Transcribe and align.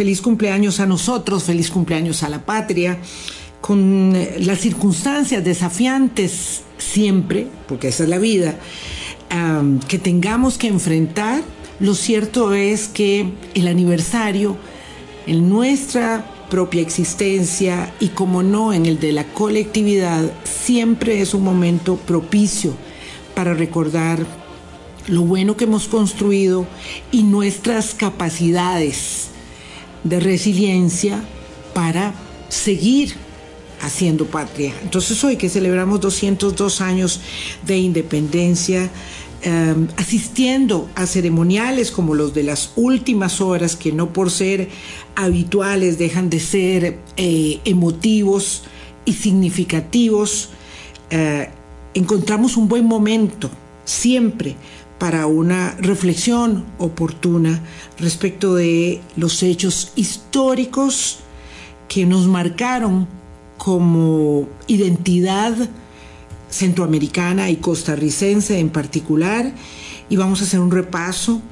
feliz 0.00 0.22
cumpleaños 0.22 0.80
a 0.80 0.86
nosotros, 0.86 1.44
feliz 1.44 1.70
cumpleaños 1.70 2.22
a 2.22 2.28
la 2.28 2.44
patria, 2.46 2.98
con 3.70 4.16
eh, 4.16 4.38
las 4.40 4.58
circunstancias 4.58 5.44
desafiantes 5.44 6.62
siempre, 6.76 7.46
porque 7.68 7.86
esa 7.86 8.02
es 8.02 8.08
la 8.08 8.18
vida, 8.18 8.56
que 9.86 9.96
tengamos 10.00 10.58
que 10.58 10.66
enfrentar. 10.66 11.40
Lo 11.78 11.94
cierto 11.94 12.52
es 12.52 12.88
que 12.88 13.30
el 13.54 13.68
aniversario 13.68 14.56
en 15.28 15.48
nuestra 15.48 16.26
propia 16.50 16.82
existencia 16.82 17.94
y 18.00 18.08
como 18.08 18.42
no 18.42 18.72
en 18.72 18.86
el 18.86 18.98
de 18.98 19.12
la 19.12 19.22
colectividad, 19.22 20.24
siempre 20.42 21.20
es 21.20 21.32
un 21.32 21.44
momento 21.44 21.94
propicio 21.94 22.74
para 23.36 23.54
recordar 23.54 24.26
lo 25.06 25.22
bueno 25.22 25.56
que 25.56 25.66
hemos 25.66 25.86
construido 25.86 26.66
y 27.12 27.22
nuestras 27.22 27.94
capacidades 27.94 29.28
de 30.02 30.18
resiliencia 30.18 31.22
para 31.72 32.14
seguir 32.48 33.29
haciendo 33.80 34.26
patria. 34.26 34.74
Entonces 34.82 35.22
hoy 35.24 35.36
que 35.36 35.48
celebramos 35.48 36.00
202 36.00 36.80
años 36.80 37.20
de 37.66 37.78
independencia, 37.78 38.90
em, 39.42 39.88
asistiendo 39.96 40.88
a 40.94 41.06
ceremoniales 41.06 41.90
como 41.90 42.14
los 42.14 42.34
de 42.34 42.42
las 42.42 42.72
últimas 42.76 43.40
horas, 43.40 43.76
que 43.76 43.92
no 43.92 44.12
por 44.12 44.30
ser 44.30 44.68
habituales 45.16 45.98
dejan 45.98 46.28
de 46.28 46.40
ser 46.40 46.98
eh, 47.16 47.60
emotivos 47.64 48.64
y 49.04 49.14
significativos, 49.14 50.50
eh, 51.10 51.48
encontramos 51.94 52.56
un 52.56 52.68
buen 52.68 52.84
momento 52.84 53.50
siempre 53.84 54.56
para 54.98 55.26
una 55.26 55.74
reflexión 55.80 56.66
oportuna 56.78 57.62
respecto 57.98 58.54
de 58.54 59.00
los 59.16 59.42
hechos 59.42 59.92
históricos 59.96 61.20
que 61.88 62.04
nos 62.04 62.26
marcaron 62.26 63.08
como 63.62 64.48
identidad 64.68 65.54
centroamericana 66.48 67.50
y 67.50 67.56
costarricense 67.56 68.58
en 68.58 68.70
particular 68.70 69.52
y 70.08 70.16
vamos 70.16 70.40
a 70.40 70.44
hacer 70.44 70.60
un 70.60 70.70
repaso 70.70 71.42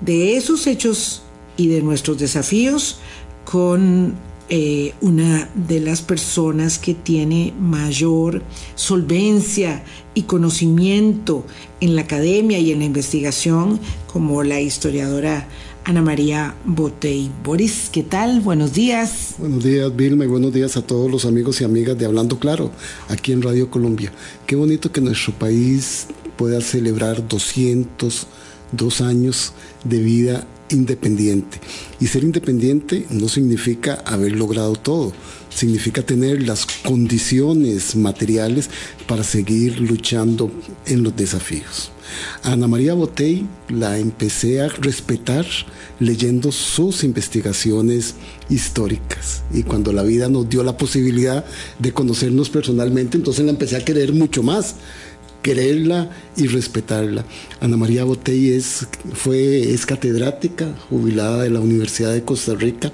de 0.00 0.36
esos 0.36 0.68
hechos 0.68 1.22
y 1.56 1.66
de 1.66 1.82
nuestros 1.82 2.20
desafíos 2.20 3.00
con 3.44 4.14
eh, 4.48 4.94
una 5.00 5.48
de 5.56 5.80
las 5.80 6.02
personas 6.02 6.78
que 6.78 6.94
tiene 6.94 7.52
mayor 7.58 8.44
solvencia 8.76 9.82
y 10.14 10.22
conocimiento 10.22 11.44
en 11.80 11.96
la 11.96 12.02
academia 12.02 12.60
y 12.60 12.70
en 12.70 12.78
la 12.78 12.84
investigación, 12.84 13.80
como 14.06 14.44
la 14.44 14.60
historiadora 14.60 15.48
Ana 15.86 16.02
María 16.02 16.56
Botey. 16.64 17.30
Boris, 17.44 17.90
¿qué 17.92 18.02
tal? 18.02 18.40
Buenos 18.40 18.72
días. 18.72 19.36
Buenos 19.38 19.62
días, 19.62 19.94
Vilma, 19.94 20.24
y 20.24 20.26
buenos 20.26 20.52
días 20.52 20.76
a 20.76 20.82
todos 20.82 21.08
los 21.08 21.24
amigos 21.24 21.60
y 21.60 21.64
amigas 21.64 21.96
de 21.96 22.06
Hablando 22.06 22.40
Claro, 22.40 22.72
aquí 23.08 23.30
en 23.30 23.40
Radio 23.40 23.70
Colombia. 23.70 24.10
Qué 24.48 24.56
bonito 24.56 24.90
que 24.90 25.00
nuestro 25.00 25.32
país 25.34 26.08
pueda 26.36 26.60
celebrar 26.60 27.28
202 27.28 29.00
años 29.00 29.52
de 29.84 30.00
vida 30.00 30.44
independiente. 30.70 31.60
Y 32.00 32.08
ser 32.08 32.24
independiente 32.24 33.06
no 33.10 33.28
significa 33.28 34.02
haber 34.06 34.32
logrado 34.32 34.72
todo, 34.72 35.12
significa 35.50 36.02
tener 36.02 36.42
las 36.42 36.66
condiciones 36.66 37.94
materiales 37.94 38.70
para 39.06 39.22
seguir 39.22 39.80
luchando 39.80 40.50
en 40.84 41.04
los 41.04 41.14
desafíos. 41.14 41.92
Ana 42.42 42.66
María 42.66 42.94
Botey 42.94 43.46
la 43.68 43.98
empecé 43.98 44.60
a 44.60 44.68
respetar 44.68 45.46
leyendo 45.98 46.52
sus 46.52 47.04
investigaciones 47.04 48.14
históricas 48.48 49.42
y 49.52 49.62
cuando 49.62 49.92
la 49.92 50.02
vida 50.02 50.28
nos 50.28 50.48
dio 50.48 50.62
la 50.62 50.76
posibilidad 50.76 51.44
de 51.78 51.92
conocernos 51.92 52.50
personalmente, 52.50 53.16
entonces 53.16 53.44
la 53.44 53.50
empecé 53.50 53.76
a 53.76 53.84
querer 53.84 54.12
mucho 54.12 54.42
más 54.42 54.76
quererla 55.46 56.10
y 56.36 56.48
respetarla. 56.48 57.24
Ana 57.60 57.76
María 57.76 58.02
Botey 58.02 58.50
es, 58.50 58.88
fue, 59.14 59.72
es 59.72 59.86
catedrática 59.86 60.74
jubilada 60.90 61.44
de 61.44 61.50
la 61.50 61.60
Universidad 61.60 62.12
de 62.12 62.24
Costa 62.24 62.56
Rica, 62.56 62.90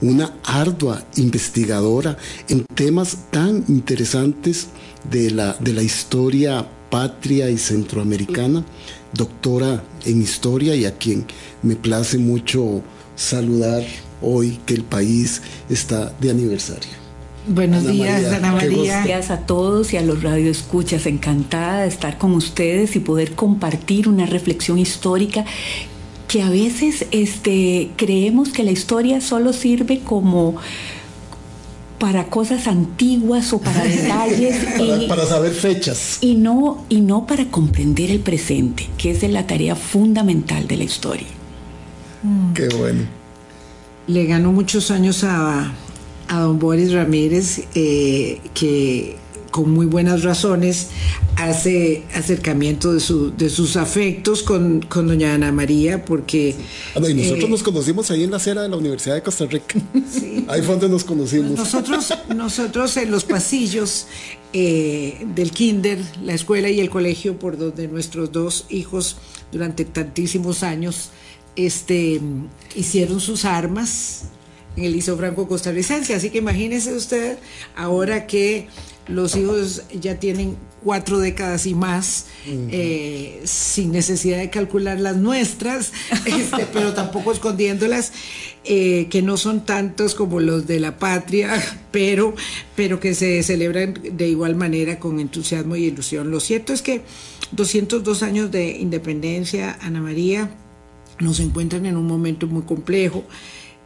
una 0.00 0.32
ardua 0.44 1.04
investigadora 1.16 2.16
en 2.48 2.64
temas 2.74 3.18
tan 3.30 3.66
interesantes 3.68 4.68
de 5.10 5.30
la, 5.30 5.54
de 5.60 5.74
la 5.74 5.82
historia 5.82 6.66
patria 6.90 7.50
y 7.50 7.58
centroamericana, 7.58 8.64
doctora 9.12 9.82
en 10.04 10.22
historia 10.22 10.74
y 10.74 10.84
a 10.84 10.96
quien 10.96 11.26
me 11.62 11.76
place 11.76 12.18
mucho 12.18 12.82
saludar 13.16 13.82
hoy 14.20 14.58
que 14.66 14.74
el 14.74 14.84
país 14.84 15.42
está 15.68 16.12
de 16.20 16.30
aniversario. 16.30 17.00
Buenos 17.46 17.86
días, 17.86 18.32
Ana 18.32 18.52
María. 18.52 18.76
Buenos 18.76 19.04
días 19.04 19.30
a 19.30 19.38
todos 19.38 19.92
y 19.94 19.96
a 19.96 20.02
los 20.02 20.22
radioescuchas. 20.22 21.06
Encantada 21.06 21.82
de 21.82 21.88
estar 21.88 22.18
con 22.18 22.32
ustedes 22.34 22.96
y 22.96 23.00
poder 23.00 23.32
compartir 23.32 24.08
una 24.08 24.26
reflexión 24.26 24.78
histórica 24.78 25.44
que 26.28 26.42
a 26.42 26.50
veces 26.50 27.06
este, 27.10 27.90
creemos 27.96 28.50
que 28.50 28.62
la 28.62 28.70
historia 28.70 29.20
solo 29.20 29.52
sirve 29.52 30.00
como 30.00 30.56
para 32.00 32.24
cosas 32.24 32.66
antiguas 32.66 33.52
o 33.52 33.60
para 33.60 33.84
detalles 33.84 34.56
y, 34.80 35.06
para 35.06 35.24
saber 35.26 35.52
fechas. 35.52 36.18
y 36.20 36.34
no 36.34 36.84
y 36.88 37.02
no 37.02 37.26
para 37.26 37.44
comprender 37.44 38.10
el 38.10 38.18
presente 38.20 38.88
que 38.98 39.12
es 39.12 39.22
la 39.30 39.46
tarea 39.46 39.76
fundamental 39.76 40.66
de 40.66 40.76
la 40.76 40.84
historia. 40.84 41.28
Qué 42.54 42.68
bueno. 42.76 43.02
Le 44.06 44.26
ganó 44.26 44.50
muchos 44.50 44.90
años 44.90 45.22
a, 45.24 45.72
a 46.28 46.40
don 46.40 46.58
Boris 46.58 46.92
Ramírez, 46.92 47.62
eh, 47.74 48.40
que 48.54 49.16
con 49.50 49.70
muy 49.70 49.86
buenas 49.86 50.22
razones 50.22 50.88
hace 51.36 52.04
acercamiento 52.14 52.92
de, 52.92 53.00
su, 53.00 53.34
de 53.36 53.50
sus 53.50 53.76
afectos 53.76 54.42
con, 54.42 54.80
doña 54.80 55.34
Ana 55.34 55.52
María, 55.52 56.04
porque... 56.04 56.54
Ah, 56.94 57.00
y 57.08 57.14
nosotros 57.14 57.44
eh, 57.44 57.48
nos 57.48 57.62
conocimos 57.62 58.10
ahí 58.10 58.24
en 58.24 58.30
la 58.30 58.36
acera 58.36 58.62
de 58.62 58.68
la 58.68 58.76
Universidad 58.76 59.14
de 59.14 59.22
Costa 59.22 59.46
Rica. 59.46 59.80
Ahí 60.48 60.62
fue 60.62 60.74
donde 60.74 60.88
nos 60.88 61.04
conocimos. 61.04 61.52
Nosotros, 61.52 62.12
nosotros 62.34 62.96
en 62.96 63.10
los 63.10 63.24
pasillos 63.24 64.06
eh, 64.52 65.26
del 65.34 65.50
kinder, 65.50 65.98
la 66.22 66.34
escuela 66.34 66.68
y 66.68 66.80
el 66.80 66.90
colegio, 66.90 67.38
por 67.38 67.56
donde 67.56 67.88
nuestros 67.88 68.32
dos 68.32 68.66
hijos 68.68 69.16
durante 69.52 69.84
tantísimos 69.84 70.62
años 70.62 71.10
este, 71.56 72.20
hicieron 72.74 73.20
sus 73.20 73.44
armas 73.44 74.24
en 74.76 74.84
el 74.84 74.92
Liceo 74.92 75.16
Franco 75.16 75.48
Costarricense. 75.48 76.14
Así 76.14 76.30
que 76.30 76.38
imagínese 76.38 76.94
usted 76.94 77.38
ahora 77.76 78.26
que 78.26 78.68
los 79.08 79.36
hijos 79.36 79.82
ya 79.92 80.20
tienen 80.20 80.56
cuatro 80.82 81.18
décadas 81.18 81.66
y 81.66 81.74
más, 81.74 82.26
eh, 82.46 83.40
sin 83.44 83.92
necesidad 83.92 84.38
de 84.38 84.50
calcular 84.50 84.98
las 84.98 85.16
nuestras, 85.16 85.92
este, 86.26 86.66
pero 86.72 86.94
tampoco 86.94 87.32
escondiéndolas, 87.32 88.12
eh, 88.64 89.08
que 89.10 89.22
no 89.22 89.36
son 89.36 89.64
tantos 89.64 90.14
como 90.14 90.40
los 90.40 90.66
de 90.66 90.80
la 90.80 90.98
patria, 90.98 91.62
pero, 91.90 92.34
pero 92.76 93.00
que 93.00 93.14
se 93.14 93.42
celebran 93.42 93.94
de 94.12 94.28
igual 94.28 94.56
manera 94.56 94.98
con 94.98 95.20
entusiasmo 95.20 95.76
y 95.76 95.84
ilusión. 95.84 96.30
Lo 96.30 96.40
cierto 96.40 96.72
es 96.72 96.82
que 96.82 97.02
202 97.52 98.22
años 98.22 98.50
de 98.50 98.78
independencia, 98.78 99.78
Ana 99.82 100.00
María, 100.00 100.50
nos 101.18 101.40
encuentran 101.40 101.84
en 101.84 101.96
un 101.96 102.06
momento 102.06 102.46
muy 102.46 102.62
complejo. 102.62 103.24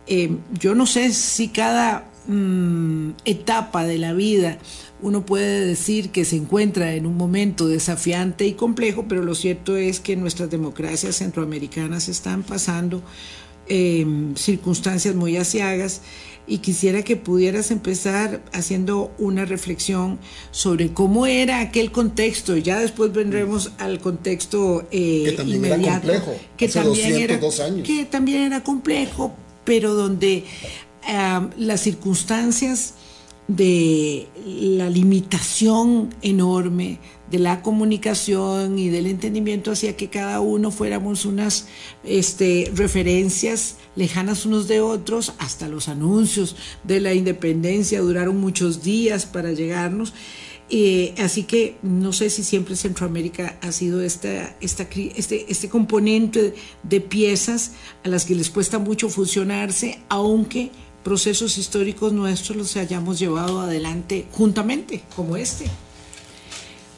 Eh, 0.07 0.37
yo 0.61 0.75
no 0.75 0.87
sé 0.87 1.13
si 1.13 1.49
cada 1.49 2.05
mm, 2.27 3.11
etapa 3.25 3.85
de 3.85 3.99
la 3.99 4.13
vida 4.13 4.59
uno 5.05 5.27
puede 5.27 5.67
decir 5.67 6.09
que 6.09 6.25
se 6.25 6.37
encuentra 6.37 6.95
en 6.95 7.05
un 7.05 7.19
momento 7.19 7.69
desafiante 7.69 8.47
y 8.47 8.55
complejo, 8.55 9.05
pero 9.07 9.23
lo 9.23 9.35
cierto 9.35 9.77
es 9.77 10.01
que 10.01 10.17
nuestras 10.17 10.49
democracias 10.51 11.17
centroamericanas 11.17 12.09
están 12.09 12.43
pasando 12.43 13.03
em, 13.69 14.35
circunstancias 14.35 15.15
muy 15.15 15.37
asiagas 15.37 16.01
y 16.47 16.59
quisiera 16.59 17.03
que 17.03 17.17
pudieras 17.17 17.71
empezar 17.71 18.43
haciendo 18.53 19.13
una 19.19 19.45
reflexión 19.45 20.19
sobre 20.51 20.95
cómo 20.95 21.27
era 21.27 21.61
aquel 21.61 21.93
contexto. 21.93 22.57
Ya 22.57 22.79
después 22.79 23.13
vendremos 23.13 23.73
al 23.77 24.01
contexto 24.01 24.87
eh, 24.91 25.37
inmediato, 25.47 26.13
que 26.57 26.69
también 26.69 27.15
era 27.15 27.39
que 27.83 28.07
también 28.07 28.43
era 28.43 28.63
complejo, 28.63 29.35
pero 29.65 29.93
donde 29.93 30.45
las 31.57 31.81
circunstancias 31.81 32.95
de 33.47 34.27
la 34.47 34.89
limitación 34.89 36.15
enorme 36.23 36.99
de 37.31 37.39
la 37.39 37.63
comunicación 37.63 38.79
y 38.79 38.91
del 38.91 39.07
entendimiento 39.07 39.73
hacia 39.73 39.97
que 39.97 40.09
cada 40.09 40.41
uno 40.41 40.71
fuéramos 40.71 41.25
unas 41.25 41.67
este, 42.05 42.71
referencias 42.75 43.77
lejanas 43.97 44.47
unos 44.47 44.69
de 44.69 44.81
otros, 44.81 45.33
hasta 45.39 45.69
los 45.69 45.89
anuncios 45.89 46.57
de 46.85 47.01
la 47.01 47.13
independencia 47.13 48.01
duraron 48.01 48.41
muchos 48.41 48.83
días 48.83 49.27
para 49.27 49.53
llegarnos. 49.53 50.13
Eh, 50.71 51.15
así 51.19 51.43
que 51.43 51.77
no 51.83 52.13
sé 52.13 52.31
si 52.31 52.43
siempre 52.43 52.77
Centroamérica 52.77 53.59
ha 53.61 53.71
sido 53.71 54.01
esta, 54.01 54.57
esta, 54.61 54.87
este, 55.17 55.51
este 55.51 55.69
componente 55.69 56.55
de 56.83 57.01
piezas 57.01 57.73
a 58.03 58.09
las 58.09 58.25
que 58.25 58.35
les 58.35 58.49
cuesta 58.49 58.79
mucho 58.79 59.11
fusionarse, 59.11 59.99
aunque 60.09 60.71
procesos 61.05 61.59
históricos 61.59 62.13
nuestros 62.13 62.57
los 62.57 62.77
hayamos 62.77 63.19
llevado 63.21 63.61
adelante 63.61 64.27
juntamente, 64.33 65.03
como 65.15 65.37
este. 65.37 65.67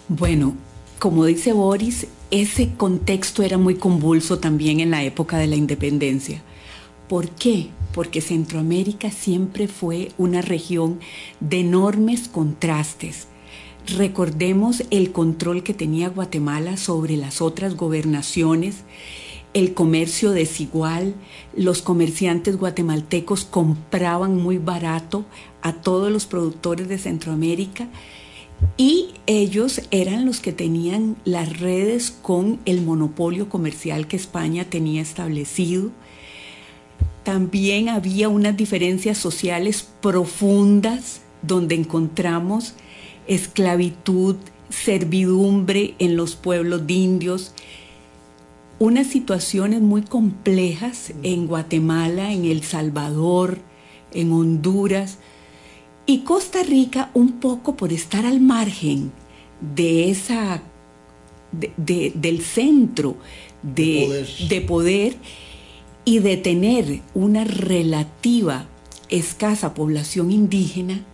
Bueno, 0.09 0.55
como 0.99 1.27
dice 1.27 1.53
Boris, 1.53 2.07
ese 2.31 2.73
contexto 2.77 3.43
era 3.43 3.59
muy 3.59 3.75
convulso 3.75 4.39
también 4.39 4.81
en 4.81 4.91
la 4.91 5.03
época 5.03 5.37
de 5.37 5.49
la 5.49 5.57
independencia. 5.57 6.43
¿Por 7.09 7.29
qué? 7.31 7.69
Porque 7.93 8.21
Centroamérica 8.21 9.11
siempre 9.11 9.69
fue 9.69 10.13
una 10.17 10.41
región 10.41 11.01
de 11.41 11.61
enormes 11.61 12.29
contrastes. 12.29 13.27
Recordemos 13.97 14.85
el 14.91 15.13
control 15.13 15.63
que 15.63 15.75
tenía 15.75 16.09
Guatemala 16.09 16.77
sobre 16.77 17.17
las 17.17 17.41
otras 17.41 17.77
gobernaciones, 17.77 18.77
el 19.57 19.73
comercio 19.73 20.33
desigual, 20.33 21.15
los 21.57 21.81
comerciantes 21.81 22.59
guatemaltecos 22.59 23.47
compraban 23.47 24.37
muy 24.37 24.59
barato 24.59 25.25
a 25.63 25.73
todos 25.73 26.13
los 26.13 26.27
productores 26.27 26.89
de 26.89 26.99
Centroamérica 26.99 27.89
y 28.77 29.15
ellos 29.27 29.81
eran 29.91 30.27
los 30.27 30.41
que 30.41 30.53
tenían 30.53 31.17
las 31.25 31.59
redes 31.59 32.11
con 32.11 32.61
el 32.67 32.83
monopolio 32.83 33.49
comercial 33.49 34.07
que 34.07 34.17
España 34.17 34.67
tenía 34.67 35.01
establecido. 35.01 35.91
También 37.23 37.89
había 37.89 38.29
unas 38.29 38.59
diferencias 38.59 39.17
sociales 39.17 39.89
profundas 40.03 41.23
donde 41.41 41.77
encontramos 41.77 42.75
esclavitud, 43.27 44.37
servidumbre 44.69 45.95
en 45.99 46.15
los 46.15 46.37
pueblos 46.37 46.87
de 46.87 46.93
indios, 46.93 47.55
unas 48.79 49.07
situaciones 49.07 49.81
muy 49.81 50.03
complejas 50.03 51.13
en 51.23 51.47
Guatemala, 51.47 52.33
en 52.33 52.45
El 52.45 52.63
Salvador, 52.63 53.59
en 54.13 54.33
Honduras, 54.33 55.19
y 56.05 56.19
Costa 56.21 56.63
Rica 56.63 57.11
un 57.15 57.41
poco 57.41 57.77
por 57.77 57.93
estar 57.93 58.27
al 58.27 58.41
margen 58.41 59.13
de 59.75 60.11
esa, 60.11 60.63
del 61.53 62.41
centro 62.43 63.17
de 63.63 64.65
poder. 64.67 65.17
y 66.05 66.21
de 66.21 66.37
tener 66.37 67.03
una 67.15 67.43
relativa 67.43 68.67
escasa 69.09 69.75
población 69.75 70.31
indígena 70.31 71.05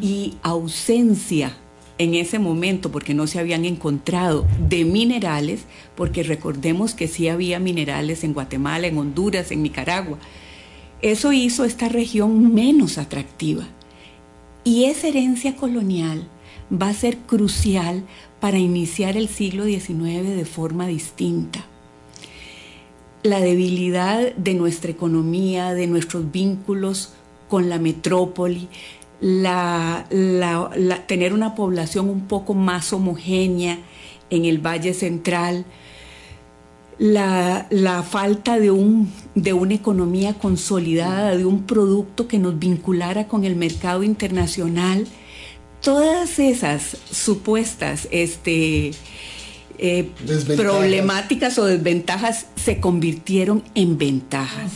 y 0.00 0.34
ausencia 0.42 1.56
en 1.98 2.14
ese 2.14 2.38
momento, 2.38 2.92
porque 2.92 3.14
no 3.14 3.26
se 3.26 3.38
habían 3.38 3.64
encontrado 3.64 4.46
de 4.68 4.84
minerales, 4.84 5.62
porque 5.94 6.22
recordemos 6.22 6.94
que 6.94 7.08
sí 7.08 7.28
había 7.28 7.58
minerales 7.58 8.22
en 8.22 8.34
Guatemala, 8.34 8.86
en 8.86 8.98
Honduras, 8.98 9.50
en 9.50 9.62
Nicaragua. 9.62 10.18
Eso 11.00 11.32
hizo 11.32 11.64
esta 11.64 11.88
región 11.88 12.54
menos 12.54 12.98
atractiva. 12.98 13.66
Y 14.64 14.84
esa 14.84 15.08
herencia 15.08 15.56
colonial 15.56 16.28
va 16.70 16.88
a 16.88 16.94
ser 16.94 17.18
crucial 17.18 18.02
para 18.40 18.58
iniciar 18.58 19.16
el 19.16 19.28
siglo 19.28 19.64
XIX 19.64 20.36
de 20.36 20.44
forma 20.44 20.86
distinta. 20.86 21.64
La 23.22 23.40
debilidad 23.40 24.34
de 24.34 24.54
nuestra 24.54 24.90
economía, 24.90 25.72
de 25.72 25.86
nuestros 25.86 26.30
vínculos 26.30 27.12
con 27.48 27.68
la 27.68 27.78
metrópoli, 27.78 28.68
la, 29.20 30.06
tener 31.06 31.32
una 31.32 31.54
población 31.54 32.10
un 32.10 32.22
poco 32.22 32.54
más 32.54 32.92
homogénea 32.92 33.78
en 34.30 34.44
el 34.44 34.58
Valle 34.58 34.94
Central, 34.94 35.64
la, 36.98 38.04
falta 38.08 38.58
de, 38.58 38.70
un, 38.70 39.12
de 39.34 39.52
una 39.52 39.74
economía 39.74 40.34
consolidada, 40.34 41.36
de 41.36 41.44
un 41.44 41.64
producto 41.64 42.26
que 42.26 42.38
nos 42.38 42.58
vinculara 42.58 43.28
con 43.28 43.44
el 43.44 43.56
mercado 43.56 44.02
internacional, 44.02 45.06
todas 45.80 46.38
esas 46.38 46.96
supuestas 47.10 48.08
este, 48.10 48.92
eh, 49.78 50.10
problemáticas 50.56 51.58
o 51.58 51.66
desventajas 51.66 52.46
se 52.56 52.80
convirtieron 52.80 53.62
en 53.74 53.98
ventajas. 53.98 54.72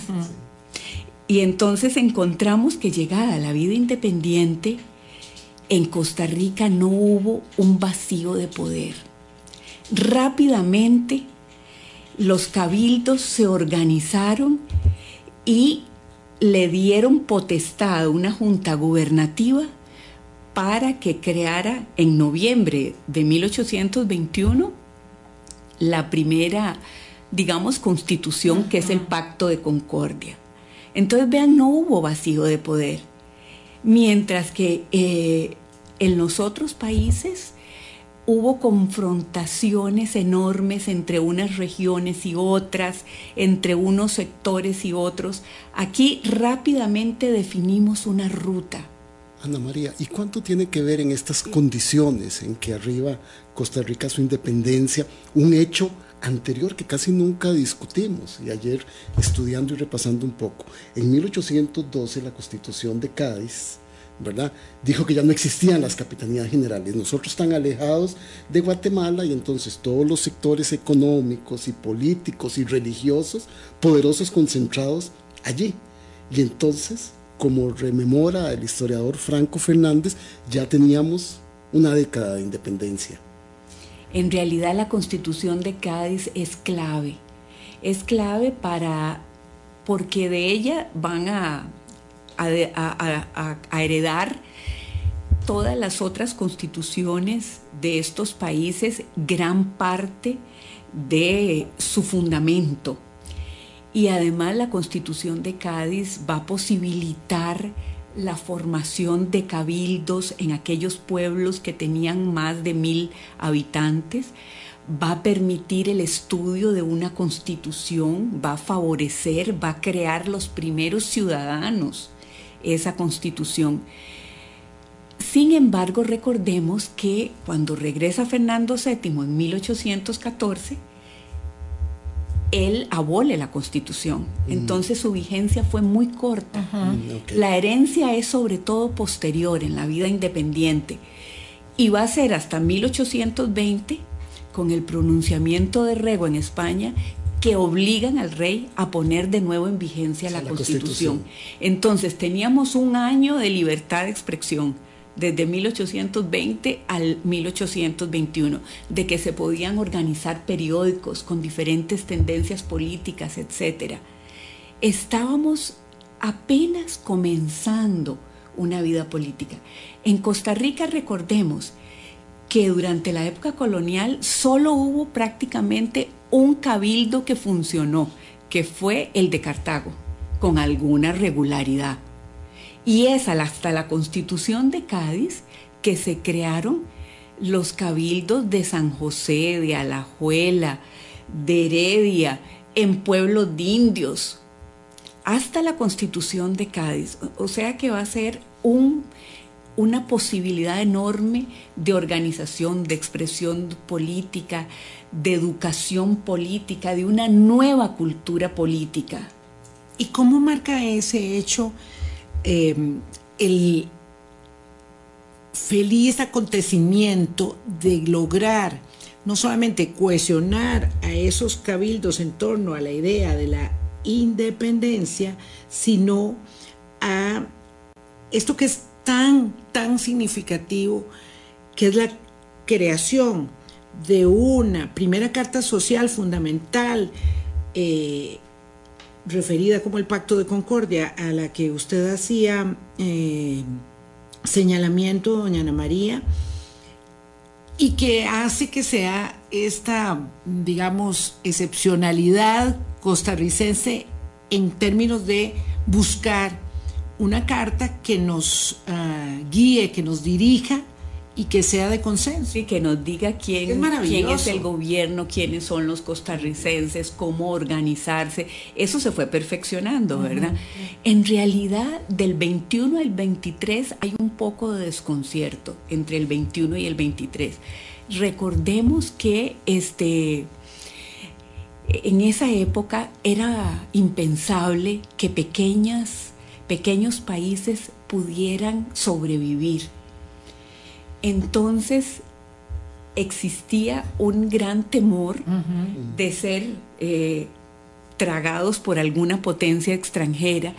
Y 1.31 1.43
entonces 1.43 1.97
encontramos 1.97 2.75
que 2.75 2.91
llegada 2.91 3.39
la 3.39 3.53
vida 3.53 3.73
independiente, 3.73 4.79
en 5.69 5.85
Costa 5.85 6.27
Rica 6.27 6.69
no 6.69 6.89
hubo 6.89 7.43
un 7.57 7.79
vacío 7.79 8.35
de 8.35 8.49
poder. 8.49 8.97
Rápidamente 9.93 11.23
los 12.19 12.49
cabildos 12.49 13.21
se 13.21 13.47
organizaron 13.47 14.59
y 15.45 15.85
le 16.41 16.67
dieron 16.67 17.21
potestad 17.21 18.03
a 18.03 18.09
una 18.09 18.33
junta 18.33 18.75
gubernativa 18.75 19.63
para 20.53 20.99
que 20.99 21.19
creara 21.19 21.87
en 21.97 22.19
noviembre 22.19 22.97
de 23.07 23.23
1821 23.23 24.73
la 25.79 26.11
primera, 26.11 26.77
digamos, 27.31 27.79
constitución 27.79 28.65
que 28.65 28.79
es 28.79 28.91
el 28.91 29.03
Pacto 29.03 29.47
de 29.47 29.61
Concordia. 29.61 30.37
Entonces, 30.95 31.29
vean, 31.29 31.57
no 31.57 31.69
hubo 31.69 32.01
vacío 32.01 32.45
de 32.45 32.59
poder. 32.59 33.01
Mientras 33.83 34.51
que 34.51 34.85
eh, 34.93 35.57
en 35.99 36.19
los 36.19 36.41
otros 36.41 36.75
países 36.75 37.55
hubo 38.27 38.61
confrontaciones 38.61 40.15
enormes 40.15 40.87
entre 40.87 41.19
unas 41.19 41.57
regiones 41.57 42.27
y 42.27 42.35
otras, 42.37 43.05
entre 43.35 43.75
unos 43.75 44.13
sectores 44.13 44.85
y 44.85 44.93
otros. 44.93 45.43
Aquí 45.75 46.21
rápidamente 46.25 47.33
definimos 47.33 48.07
una 48.07 48.29
ruta. 48.29 48.87
Ana 49.43 49.59
María, 49.59 49.95
¿y 49.99 50.07
cuánto 50.07 50.43
tiene 50.43 50.67
que 50.67 50.83
ver 50.83 51.01
en 51.01 51.13
estas 51.13 51.43
condiciones 51.43 52.43
en 52.43 52.57
que 52.57 52.75
arriba 52.75 53.19
Costa 53.55 53.83
Rica 53.83 54.09
su 54.09 54.21
independencia, 54.21 55.07
un 55.35 55.55
hecho 55.55 55.91
anterior 56.23 56.77
que 56.77 56.87
casi 56.87 57.13
nunca 57.13 57.53
discutimos, 57.53 58.39
y 58.45 58.51
ayer 58.51 58.85
estudiando 59.19 59.75
y 59.75 59.77
repasando 59.77 60.27
un 60.27 60.33
poco, 60.33 60.67
en 60.95 61.11
1812 61.11 62.23
la 62.23 62.33
Constitución 62.33 63.01
de 63.01 63.11
Cádiz 63.11 63.81
¿verdad? 64.21 64.53
Dijo 64.85 65.07
que 65.07 65.15
ya 65.15 65.23
no 65.23 65.33
existían 65.33 65.81
las 65.81 65.97
capitanías 65.97 66.49
generales. 66.49 66.95
Nosotros 66.95 67.35
tan 67.37 67.53
alejados 67.53 68.17
de 68.49 68.61
Guatemala 68.61 69.25
y 69.25 69.33
entonces 69.33 69.79
todos 69.83 70.07
los 70.07 70.21
sectores 70.21 70.73
económicos 70.73 71.69
y 71.69 71.73
políticos 71.73 72.59
y 72.59 72.65
religiosos 72.65 73.45
poderosos 73.81 74.31
concentrados 74.31 75.11
allí. 75.43 75.75
Y 76.31 76.43
entonces, 76.43 77.13
como 77.39 77.71
rememora 77.71 78.53
el 78.53 78.63
historiador 78.63 79.17
Franco 79.17 79.59
Fernández, 79.59 80.17
ya 80.51 80.69
teníamos 80.69 81.39
una 81.73 81.95
década 81.95 82.35
de 82.35 82.43
independencia. 82.43 83.19
En 84.13 84.31
realidad 84.31 84.75
la 84.75 84.89
constitución 84.89 85.61
de 85.61 85.77
Cádiz 85.77 86.31
es 86.35 86.57
clave. 86.57 87.17
Es 87.83 88.05
clave 88.05 88.51
para, 88.51 89.23
porque 89.85 90.29
de 90.29 90.47
ella 90.47 90.91
van 90.95 91.29
a 91.29 91.67
a, 92.41 93.57
heredar 93.73 94.37
todas 95.47 95.77
las 95.77 96.01
otras 96.01 96.35
constituciones 96.35 97.61
de 97.81 97.99
estos 97.99 98.33
países, 98.33 99.05
gran 99.17 99.65
parte 99.73 100.39
de 100.93 101.69
su 101.79 102.03
fundamento. 102.03 102.99
Y 103.93 104.09
además 104.09 104.57
la 104.57 104.71
constitución 104.71 105.43
de 105.43 105.57
Cádiz 105.57 106.21
va 106.29 106.37
a 106.37 106.47
posibilitar 106.47 107.73
la 108.17 108.37
formación 108.37 109.31
de 109.31 109.47
cabildos 109.47 110.35
en 110.39 110.53
aquellos 110.53 110.97
pueblos 110.97 111.61
que 111.61 111.73
tenían 111.73 112.33
más 112.33 112.65
de 112.65 112.75
mil 112.75 113.11
habitantes, 113.39 114.33
va 115.03 115.13
a 115.13 115.23
permitir 115.23 115.89
el 115.89 116.01
estudio 116.01 116.73
de 116.73 116.83
una 116.83 117.15
constitución, 117.15 118.41
va 118.45 118.53
a 118.53 118.57
favorecer, 118.57 119.63
va 119.63 119.71
a 119.71 119.81
crear 119.81 120.29
los 120.29 120.49
primeros 120.49 121.05
ciudadanos 121.05 122.11
esa 122.63 122.97
constitución. 122.97 123.81
Sin 125.19 125.53
embargo, 125.53 126.03
recordemos 126.03 126.91
que 126.97 127.31
cuando 127.47 127.77
regresa 127.77 128.27
Fernando 128.27 128.77
VII 128.77 129.11
en 129.11 129.37
1814, 129.37 130.77
él 132.53 132.87
abole 132.91 133.37
la 133.37 133.51
constitución. 133.51 134.27
Mm. 134.47 134.53
Entonces 134.53 134.99
su 134.99 135.13
vigencia 135.13 135.65
fue 135.65 135.83
muy 135.83 136.09
corta. 136.09 136.61
Mm, 136.73 137.37
la 137.39 137.57
herencia 137.57 138.15
es 138.15 138.27
sobre 138.27 138.59
todo 138.59 138.91
posterior 138.93 139.63
en 139.63 139.77
la 139.77 139.87
vida 139.87 140.09
independiente 140.09 140.99
y 141.77 141.89
va 141.89 142.03
a 142.03 142.09
ser 142.09 142.35
hasta 142.35 142.61
1820 142.61 143.99
con 144.53 144.71
el 144.71 144.83
pronunciamiento 144.83 145.85
de 145.85 145.95
Rego 145.95 146.27
en 146.27 146.35
España 146.35 146.95
que 147.41 147.57
obligan 147.57 148.19
al 148.19 148.33
rey 148.33 148.69
a 148.77 148.91
poner 148.91 149.31
de 149.31 149.41
nuevo 149.41 149.67
en 149.67 149.79
vigencia 149.79 150.29
la, 150.31 150.43
constitución. 150.43 151.23
Entonces 151.61 152.19
teníamos 152.19 152.75
un 152.75 152.97
año 152.97 153.37
de 153.37 153.49
libertad 153.49 154.05
de 154.05 154.11
expresión 154.11 154.75
desde 155.21 155.47
1820 155.47 156.81
al 156.89 157.19
1821, 157.23 158.61
de 158.89 159.07
que 159.07 159.19
se 159.19 159.35
podían 159.35 159.79
organizar 159.79 160.47
periódicos 160.47 161.23
con 161.23 161.43
diferentes 161.43 162.05
tendencias 162.05 162.63
políticas, 162.63 163.37
etc. 163.37 163.99
Estábamos 164.81 165.77
apenas 166.21 166.99
comenzando 166.99 168.19
una 168.57 168.81
vida 168.81 169.11
política. 169.11 169.57
En 170.05 170.19
Costa 170.19 170.55
Rica 170.55 170.87
recordemos 170.87 171.75
que 172.49 172.69
durante 172.69 173.13
la 173.13 173.27
época 173.27 173.53
colonial 173.53 174.19
solo 174.21 174.73
hubo 174.73 175.09
prácticamente 175.11 176.09
un 176.31 176.55
cabildo 176.55 177.27
que 177.27 177.37
funcionó, 177.37 178.09
que 178.49 178.65
fue 178.65 179.11
el 179.13 179.29
de 179.29 179.43
Cartago, 179.43 179.93
con 180.41 180.59
alguna 180.59 181.13
regularidad. 181.13 181.99
Y 182.85 183.07
es 183.07 183.29
hasta 183.29 183.73
la 183.73 183.89
constitución 183.89 184.71
de 184.71 184.85
Cádiz 184.85 185.43
que 185.83 185.97
se 185.97 186.19
crearon 186.19 186.83
los 187.41 187.73
cabildos 187.73 188.51
de 188.51 188.65
San 188.65 188.91
José, 188.91 189.61
de 189.61 189.75
Alajuela, 189.75 190.81
de 191.45 191.67
Heredia, 191.67 192.41
en 192.75 193.01
pueblos 193.01 193.57
de 193.57 193.63
indios, 193.63 194.41
hasta 195.25 195.63
la 195.63 195.77
constitución 195.77 196.55
de 196.55 196.67
Cádiz. 196.67 197.19
O 197.37 197.49
sea 197.49 197.77
que 197.77 197.91
va 197.91 198.01
a 198.01 198.07
ser 198.07 198.41
un, 198.63 199.05
una 199.77 200.07
posibilidad 200.07 200.81
enorme 200.81 201.47
de 201.77 201.95
organización, 201.95 202.85
de 202.85 202.95
expresión 202.95 203.69
política, 203.87 204.67
de 205.13 205.35
educación 205.35 206.17
política, 206.17 206.95
de 206.95 207.05
una 207.05 207.29
nueva 207.29 207.97
cultura 207.97 208.55
política. 208.55 209.29
¿Y 209.99 210.07
cómo 210.07 210.41
marca 210.41 210.85
ese 210.85 211.37
hecho 211.37 211.73
Em, 212.45 213.01
el 213.39 213.89
feliz 215.53 216.21
acontecimiento 216.21 217.57
de 217.81 218.03
lograr 218.07 218.81
no 219.25 219.37
solamente 219.37 219.93
cohesionar 219.93 220.91
a 221.03 221.13
esos 221.13 221.57
cabildos 221.57 222.21
en 222.21 222.33
torno 222.33 222.75
a 222.75 222.81
la 222.81 222.91
idea 222.91 223.37
de 223.37 223.47
la 223.47 223.73
independencia, 224.05 225.37
sino 225.69 226.37
a 227.01 227.47
esto 228.31 228.57
que 228.57 228.65
es 228.65 228.85
tan, 229.05 229.55
tan 229.73 229.99
significativo, 229.99 231.05
que 231.77 231.89
es 231.89 231.95
la 231.95 232.11
creación 232.67 233.51
de 234.07 234.27
una 234.27 234.95
primera 234.95 235.33
carta 235.33 235.63
social 235.63 236.09
fundamental 236.09 237.11
eh, 237.75 238.39
referida 239.31 239.81
como 239.81 239.99
el 239.99 240.07
Pacto 240.07 240.37
de 240.37 240.47
Concordia, 240.47 241.15
a 241.19 241.33
la 241.33 241.53
que 241.53 241.71
usted 241.71 242.13
hacía 242.13 242.77
eh, 242.99 243.63
señalamiento, 244.45 245.37
doña 245.37 245.61
Ana 245.61 245.73
María, 245.73 246.23
y 247.79 247.93
que 247.93 248.27
hace 248.27 248.69
que 248.69 248.83
sea 248.83 249.41
esta, 249.51 250.29
digamos, 250.45 251.39
excepcionalidad 251.45 252.77
costarricense 253.01 254.07
en 254.51 254.71
términos 254.71 255.27
de 255.27 255.55
buscar 255.87 256.59
una 257.19 257.47
carta 257.47 258.01
que 258.03 258.19
nos 258.19 258.81
ah, 258.87 259.39
guíe, 259.51 259.93
que 259.93 260.03
nos 260.03 260.23
dirija 260.23 260.83
y 261.37 261.45
que 261.45 261.63
sea 261.63 261.89
de 261.89 262.01
consenso. 262.01 262.59
Y 262.59 262.65
que 262.65 262.81
nos 262.81 263.05
diga 263.05 263.33
quién 263.39 263.85
es, 263.85 264.01
quién 264.01 264.29
es 264.29 264.47
el 264.47 264.61
gobierno, 264.61 265.27
quiénes 265.29 265.65
son 265.65 265.87
los 265.87 266.03
costarricenses, 266.03 267.11
cómo 267.11 267.51
organizarse. 267.51 268.49
Eso 268.75 269.01
se 269.01 269.13
fue 269.13 269.27
perfeccionando, 269.27 270.21
¿verdad? 270.21 270.55
En 271.05 271.25
realidad, 271.25 272.01
del 272.09 272.35
21 272.35 272.99
al 272.99 273.11
23 273.11 273.95
hay 274.01 274.15
un 274.19 274.31
poco 274.31 274.73
de 274.73 274.87
desconcierto 274.87 275.77
entre 275.89 276.17
el 276.17 276.27
21 276.27 276.77
y 276.77 276.87
el 276.87 276.95
23. 276.95 277.57
Recordemos 278.19 279.13
que 279.13 279.57
este, 279.67 280.47
en 281.89 282.21
esa 282.21 282.51
época 282.51 283.11
era 283.23 283.87
impensable 283.93 285.01
que 285.17 285.31
pequeñas, 285.31 286.33
pequeños 286.67 287.21
países 287.21 287.93
pudieran 288.09 288.89
sobrevivir 288.95 289.83
entonces 291.23 292.23
existía 293.17 294.05
un 294.19 294.49
gran 294.49 294.85
temor 294.85 295.37
de 296.17 296.33
ser 296.33 296.67
eh, 297.01 297.49
tragados 298.17 298.79
por 298.79 298.99
alguna 298.99 299.43
potencia 299.43 299.95
extranjera. 299.95 300.75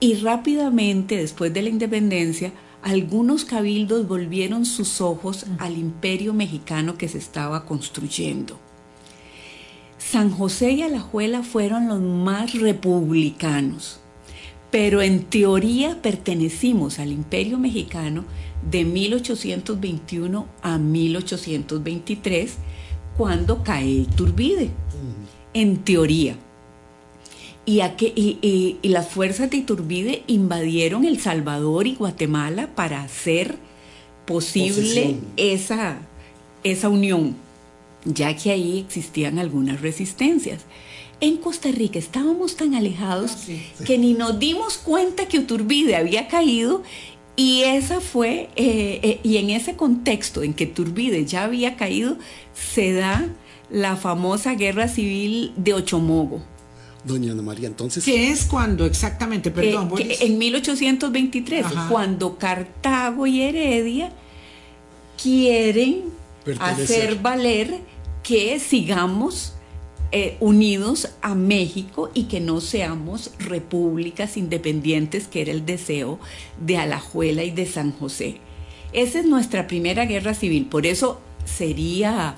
Y 0.00 0.14
rápidamente 0.14 1.16
después 1.16 1.52
de 1.54 1.62
la 1.62 1.68
independencia 1.68 2.52
algunos 2.82 3.44
cabildos 3.44 4.08
volvieron 4.08 4.66
sus 4.66 5.00
ojos 5.00 5.46
al 5.58 5.78
imperio 5.78 6.34
mexicano 6.34 6.98
que 6.98 7.08
se 7.08 7.18
estaba 7.18 7.64
construyendo. 7.64 8.58
San 9.98 10.30
José 10.30 10.72
y 10.72 10.82
Alajuela 10.82 11.44
fueron 11.44 11.86
los 11.86 12.00
más 12.00 12.54
republicanos, 12.54 14.00
pero 14.72 15.00
en 15.00 15.22
teoría 15.22 16.02
pertenecimos 16.02 16.98
al 16.98 17.12
imperio 17.12 17.56
mexicano 17.58 18.24
de 18.70 18.84
1821 18.84 20.46
a 20.62 20.78
1823, 20.78 22.54
cuando 23.16 23.62
cae 23.62 23.98
el 23.98 24.06
Turbide, 24.06 24.70
en 25.54 25.78
teoría. 25.78 26.36
Y, 27.64 27.80
y, 27.80 28.88
las 28.88 29.08
fuerzas 29.08 29.50
de 29.50 29.58
Iturbide 29.58 30.24
invadieron 30.26 31.04
El 31.04 31.20
Salvador 31.20 31.86
y 31.86 31.94
Guatemala 31.94 32.68
para 32.74 33.02
hacer 33.02 33.56
posible 34.26 35.16
esa, 35.36 35.98
esa 36.64 36.88
unión, 36.88 37.36
ya 38.04 38.34
que 38.36 38.50
ahí 38.50 38.80
existían 38.80 39.38
algunas 39.38 39.80
resistencias. 39.80 40.62
En 41.20 41.36
Costa 41.36 41.70
Rica 41.70 42.00
estábamos 42.00 42.56
tan 42.56 42.74
alejados 42.74 43.30
ah, 43.48 43.84
que 43.84 43.96
ni 43.96 44.14
nos 44.14 44.40
dimos 44.40 44.76
cuenta 44.78 45.28
que 45.28 45.36
Iturbide 45.36 45.94
había 45.94 46.26
caído 46.26 46.82
y 47.36 47.62
esa 47.62 48.00
fue, 48.00 48.50
eh, 48.56 49.00
eh, 49.02 49.20
y 49.22 49.38
en 49.38 49.50
ese 49.50 49.74
contexto 49.74 50.42
en 50.42 50.52
que 50.54 50.66
Turbide 50.66 51.24
ya 51.24 51.44
había 51.44 51.76
caído, 51.76 52.16
se 52.52 52.92
da 52.92 53.26
la 53.70 53.96
famosa 53.96 54.54
guerra 54.54 54.88
civil 54.88 55.52
de 55.56 55.74
Ochomogo. 55.74 56.42
Doña 57.04 57.32
Ana 57.32 57.42
María, 57.42 57.66
entonces. 57.66 58.04
¿Qué 58.04 58.28
es 58.30 58.44
cuando 58.44 58.84
exactamente? 58.84 59.50
Perdón. 59.50 59.90
en 59.98 60.38
1823, 60.38 61.66
cuando 61.88 62.38
Cartago 62.38 63.26
y 63.26 63.40
Heredia 63.42 64.12
quieren 65.20 66.04
hacer 66.60 67.16
valer 67.16 67.80
que 68.22 68.60
sigamos 68.60 69.54
eh, 70.12 70.36
unidos 70.40 71.08
a 71.22 71.34
México 71.34 72.10
y 72.12 72.24
que 72.24 72.40
no 72.40 72.60
seamos 72.60 73.30
repúblicas 73.38 74.36
independientes, 74.36 75.26
que 75.26 75.40
era 75.40 75.52
el 75.52 75.64
deseo 75.64 76.18
de 76.60 76.76
Alajuela 76.76 77.44
y 77.44 77.50
de 77.50 77.66
San 77.66 77.92
José. 77.92 78.36
Esa 78.92 79.20
es 79.20 79.24
nuestra 79.24 79.66
primera 79.66 80.04
guerra 80.04 80.34
civil, 80.34 80.66
por 80.66 80.86
eso 80.86 81.18
sería 81.46 82.36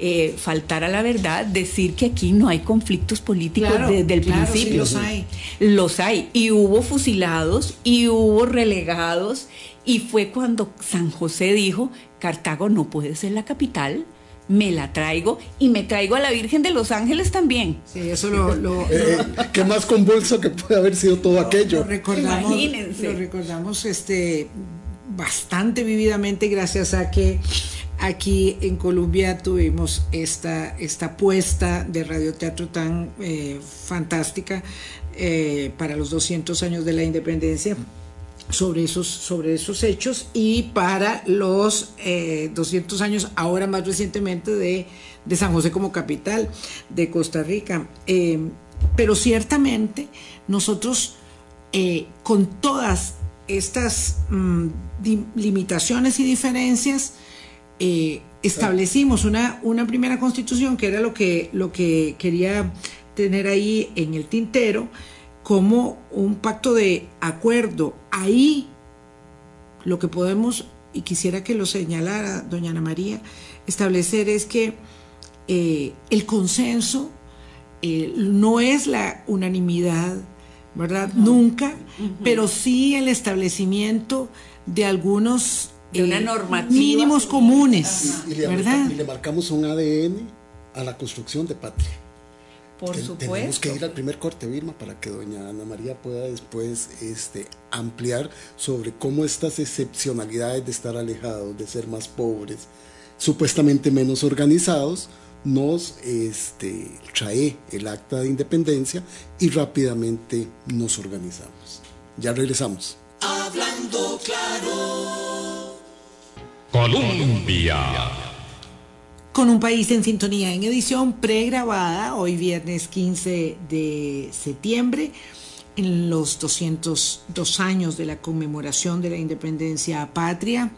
eh, 0.00 0.36
faltar 0.38 0.84
a 0.84 0.88
la 0.88 1.02
verdad 1.02 1.44
decir 1.44 1.94
que 1.94 2.06
aquí 2.06 2.30
no 2.30 2.46
hay 2.46 2.60
conflictos 2.60 3.20
políticos 3.20 3.80
desde 3.88 4.14
el 4.14 4.20
principio. 4.20 4.82
los 4.82 4.94
hay. 4.94 5.24
Los 5.58 5.98
hay. 5.98 6.28
Y 6.32 6.52
hubo 6.52 6.82
fusilados 6.82 7.78
y 7.82 8.06
hubo 8.06 8.46
relegados. 8.46 9.48
Y 9.84 9.98
fue 9.98 10.28
cuando 10.28 10.72
San 10.78 11.10
José 11.10 11.52
dijo, 11.52 11.90
Cartago 12.20 12.68
no 12.68 12.90
puede 12.90 13.16
ser 13.16 13.32
la 13.32 13.44
capital, 13.44 14.04
me 14.48 14.70
la 14.70 14.92
traigo 14.92 15.38
y 15.58 15.68
me 15.68 15.82
traigo 15.82 16.16
a 16.16 16.20
la 16.20 16.30
Virgen 16.30 16.62
de 16.62 16.70
los 16.70 16.90
Ángeles 16.90 17.30
también. 17.30 17.78
Sí, 17.84 18.10
eso 18.10 18.30
lo... 18.30 18.54
lo, 18.54 18.82
eh, 18.90 19.18
¿Qué 19.52 19.64
más 19.64 19.86
convulso 19.86 20.40
que 20.40 20.50
puede 20.50 20.80
haber 20.80 20.96
sido 20.96 21.18
todo 21.18 21.40
aquello? 21.40 21.80
Lo 21.80 21.84
recordamos, 21.84 22.50
Imagínense. 22.50 23.12
Lo 23.12 23.18
recordamos 23.18 23.84
este, 23.84 24.48
bastante 25.16 25.84
vividamente 25.84 26.48
gracias 26.48 26.94
a 26.94 27.10
que 27.10 27.38
aquí 27.98 28.56
en 28.60 28.76
Colombia 28.76 29.38
tuvimos 29.38 30.06
esta, 30.12 30.76
esta 30.78 31.16
puesta 31.16 31.84
de 31.84 32.04
radioteatro 32.04 32.68
tan 32.68 33.10
eh, 33.20 33.60
fantástica 33.62 34.62
eh, 35.14 35.72
para 35.76 35.96
los 35.96 36.10
200 36.10 36.62
años 36.62 36.84
de 36.84 36.92
la 36.92 37.02
independencia 37.02 37.76
sobre 38.50 38.84
esos, 38.84 39.06
sobre 39.06 39.54
esos 39.54 39.82
hechos 39.82 40.28
y 40.32 40.64
para 40.74 41.22
los 41.26 41.94
200 42.54 43.00
años, 43.02 43.30
ahora 43.34 43.66
más 43.66 43.86
recientemente, 43.86 44.54
de, 44.54 44.86
de, 45.24 45.36
San 45.36 45.52
José 45.52 45.70
como 45.70 45.92
capital 45.92 46.48
de 46.88 47.10
Costa 47.10 47.42
Rica. 47.42 47.86
pero 48.96 49.14
ciertamente 49.14 50.08
nosotros, 50.46 51.16
con 52.22 52.46
todas 52.60 53.14
estas 53.48 54.18
mm, 54.28 54.68
limitaciones 55.34 56.20
y 56.20 56.24
diferencias, 56.24 57.14
eh, 57.80 58.20
establecimos 58.42 59.24
una, 59.24 59.58
una, 59.62 59.86
primera 59.86 60.20
constitución 60.20 60.76
que 60.76 60.88
era 60.88 61.00
lo 61.00 61.14
que, 61.14 61.50
lo 61.52 61.72
que 61.72 62.14
quería 62.18 62.72
tener 63.14 63.46
ahí 63.46 63.90
en 63.96 64.14
el 64.14 64.26
tintero 64.26 64.88
como 65.42 65.98
un 66.10 66.36
pacto 66.36 66.74
de 66.74 67.08
acuerdo. 67.20 67.94
Ahí 68.10 68.68
lo 69.84 69.98
que 69.98 70.08
podemos, 70.08 70.66
y 70.92 71.02
quisiera 71.02 71.44
que 71.44 71.54
lo 71.54 71.66
señalara 71.66 72.40
doña 72.42 72.70
Ana 72.70 72.80
María, 72.80 73.20
establecer 73.66 74.28
es 74.28 74.46
que 74.46 74.74
eh, 75.46 75.94
el 76.10 76.26
consenso 76.26 77.10
eh, 77.82 78.12
no 78.16 78.60
es 78.60 78.86
la 78.86 79.24
unanimidad, 79.26 80.16
¿verdad? 80.74 81.12
Nunca, 81.14 81.72
pero 82.22 82.48
sí 82.48 82.94
el 82.96 83.08
establecimiento 83.08 84.28
de 84.66 84.84
algunos 84.84 85.70
de 85.92 86.04
una 86.04 86.18
eh, 86.18 86.66
mínimos 86.68 87.24
comunes, 87.26 88.24
y, 88.28 88.34
le 88.34 88.46
¿verdad? 88.46 88.90
y 88.90 88.94
le 88.94 89.04
marcamos 89.04 89.50
un 89.50 89.64
ADN 89.64 90.28
a 90.74 90.84
la 90.84 90.96
construcción 90.96 91.46
de 91.46 91.54
patria. 91.54 91.88
Por 92.78 92.96
supuesto. 92.96 93.32
Tenemos 93.32 93.58
que 93.58 93.74
ir 93.74 93.84
al 93.84 93.92
primer 93.92 94.18
corte, 94.18 94.46
Vilma, 94.46 94.72
para 94.72 95.00
que 95.00 95.10
doña 95.10 95.48
Ana 95.48 95.64
María 95.64 96.00
pueda 96.00 96.24
después 96.24 97.02
este, 97.02 97.46
ampliar 97.70 98.30
sobre 98.56 98.92
cómo 98.92 99.24
estas 99.24 99.58
excepcionalidades 99.58 100.64
de 100.64 100.70
estar 100.70 100.96
alejados, 100.96 101.58
de 101.58 101.66
ser 101.66 101.88
más 101.88 102.06
pobres, 102.06 102.68
supuestamente 103.16 103.90
menos 103.90 104.22
organizados, 104.22 105.08
nos 105.44 105.98
este, 106.04 106.90
trae 107.16 107.56
el 107.72 107.88
acta 107.88 108.20
de 108.20 108.28
independencia 108.28 109.02
y 109.40 109.50
rápidamente 109.50 110.46
nos 110.66 110.98
organizamos. 110.98 111.82
Ya 112.16 112.32
regresamos. 112.32 112.96
Hablando 113.20 114.20
claro. 114.24 115.78
Colombia. 116.70 118.27
Con 119.38 119.50
un 119.50 119.60
país 119.60 119.88
en 119.92 120.02
sintonía 120.02 120.52
en 120.52 120.64
edición 120.64 121.12
pregrabada, 121.12 122.16
hoy 122.16 122.36
viernes 122.36 122.88
15 122.88 123.56
de 123.68 124.30
septiembre, 124.32 125.12
en 125.76 126.10
los 126.10 126.40
202 126.40 127.60
años 127.60 127.96
de 127.96 128.04
la 128.04 128.20
conmemoración 128.20 129.00
de 129.00 129.10
la 129.10 129.16
independencia 129.16 130.12
patria, 130.12 130.72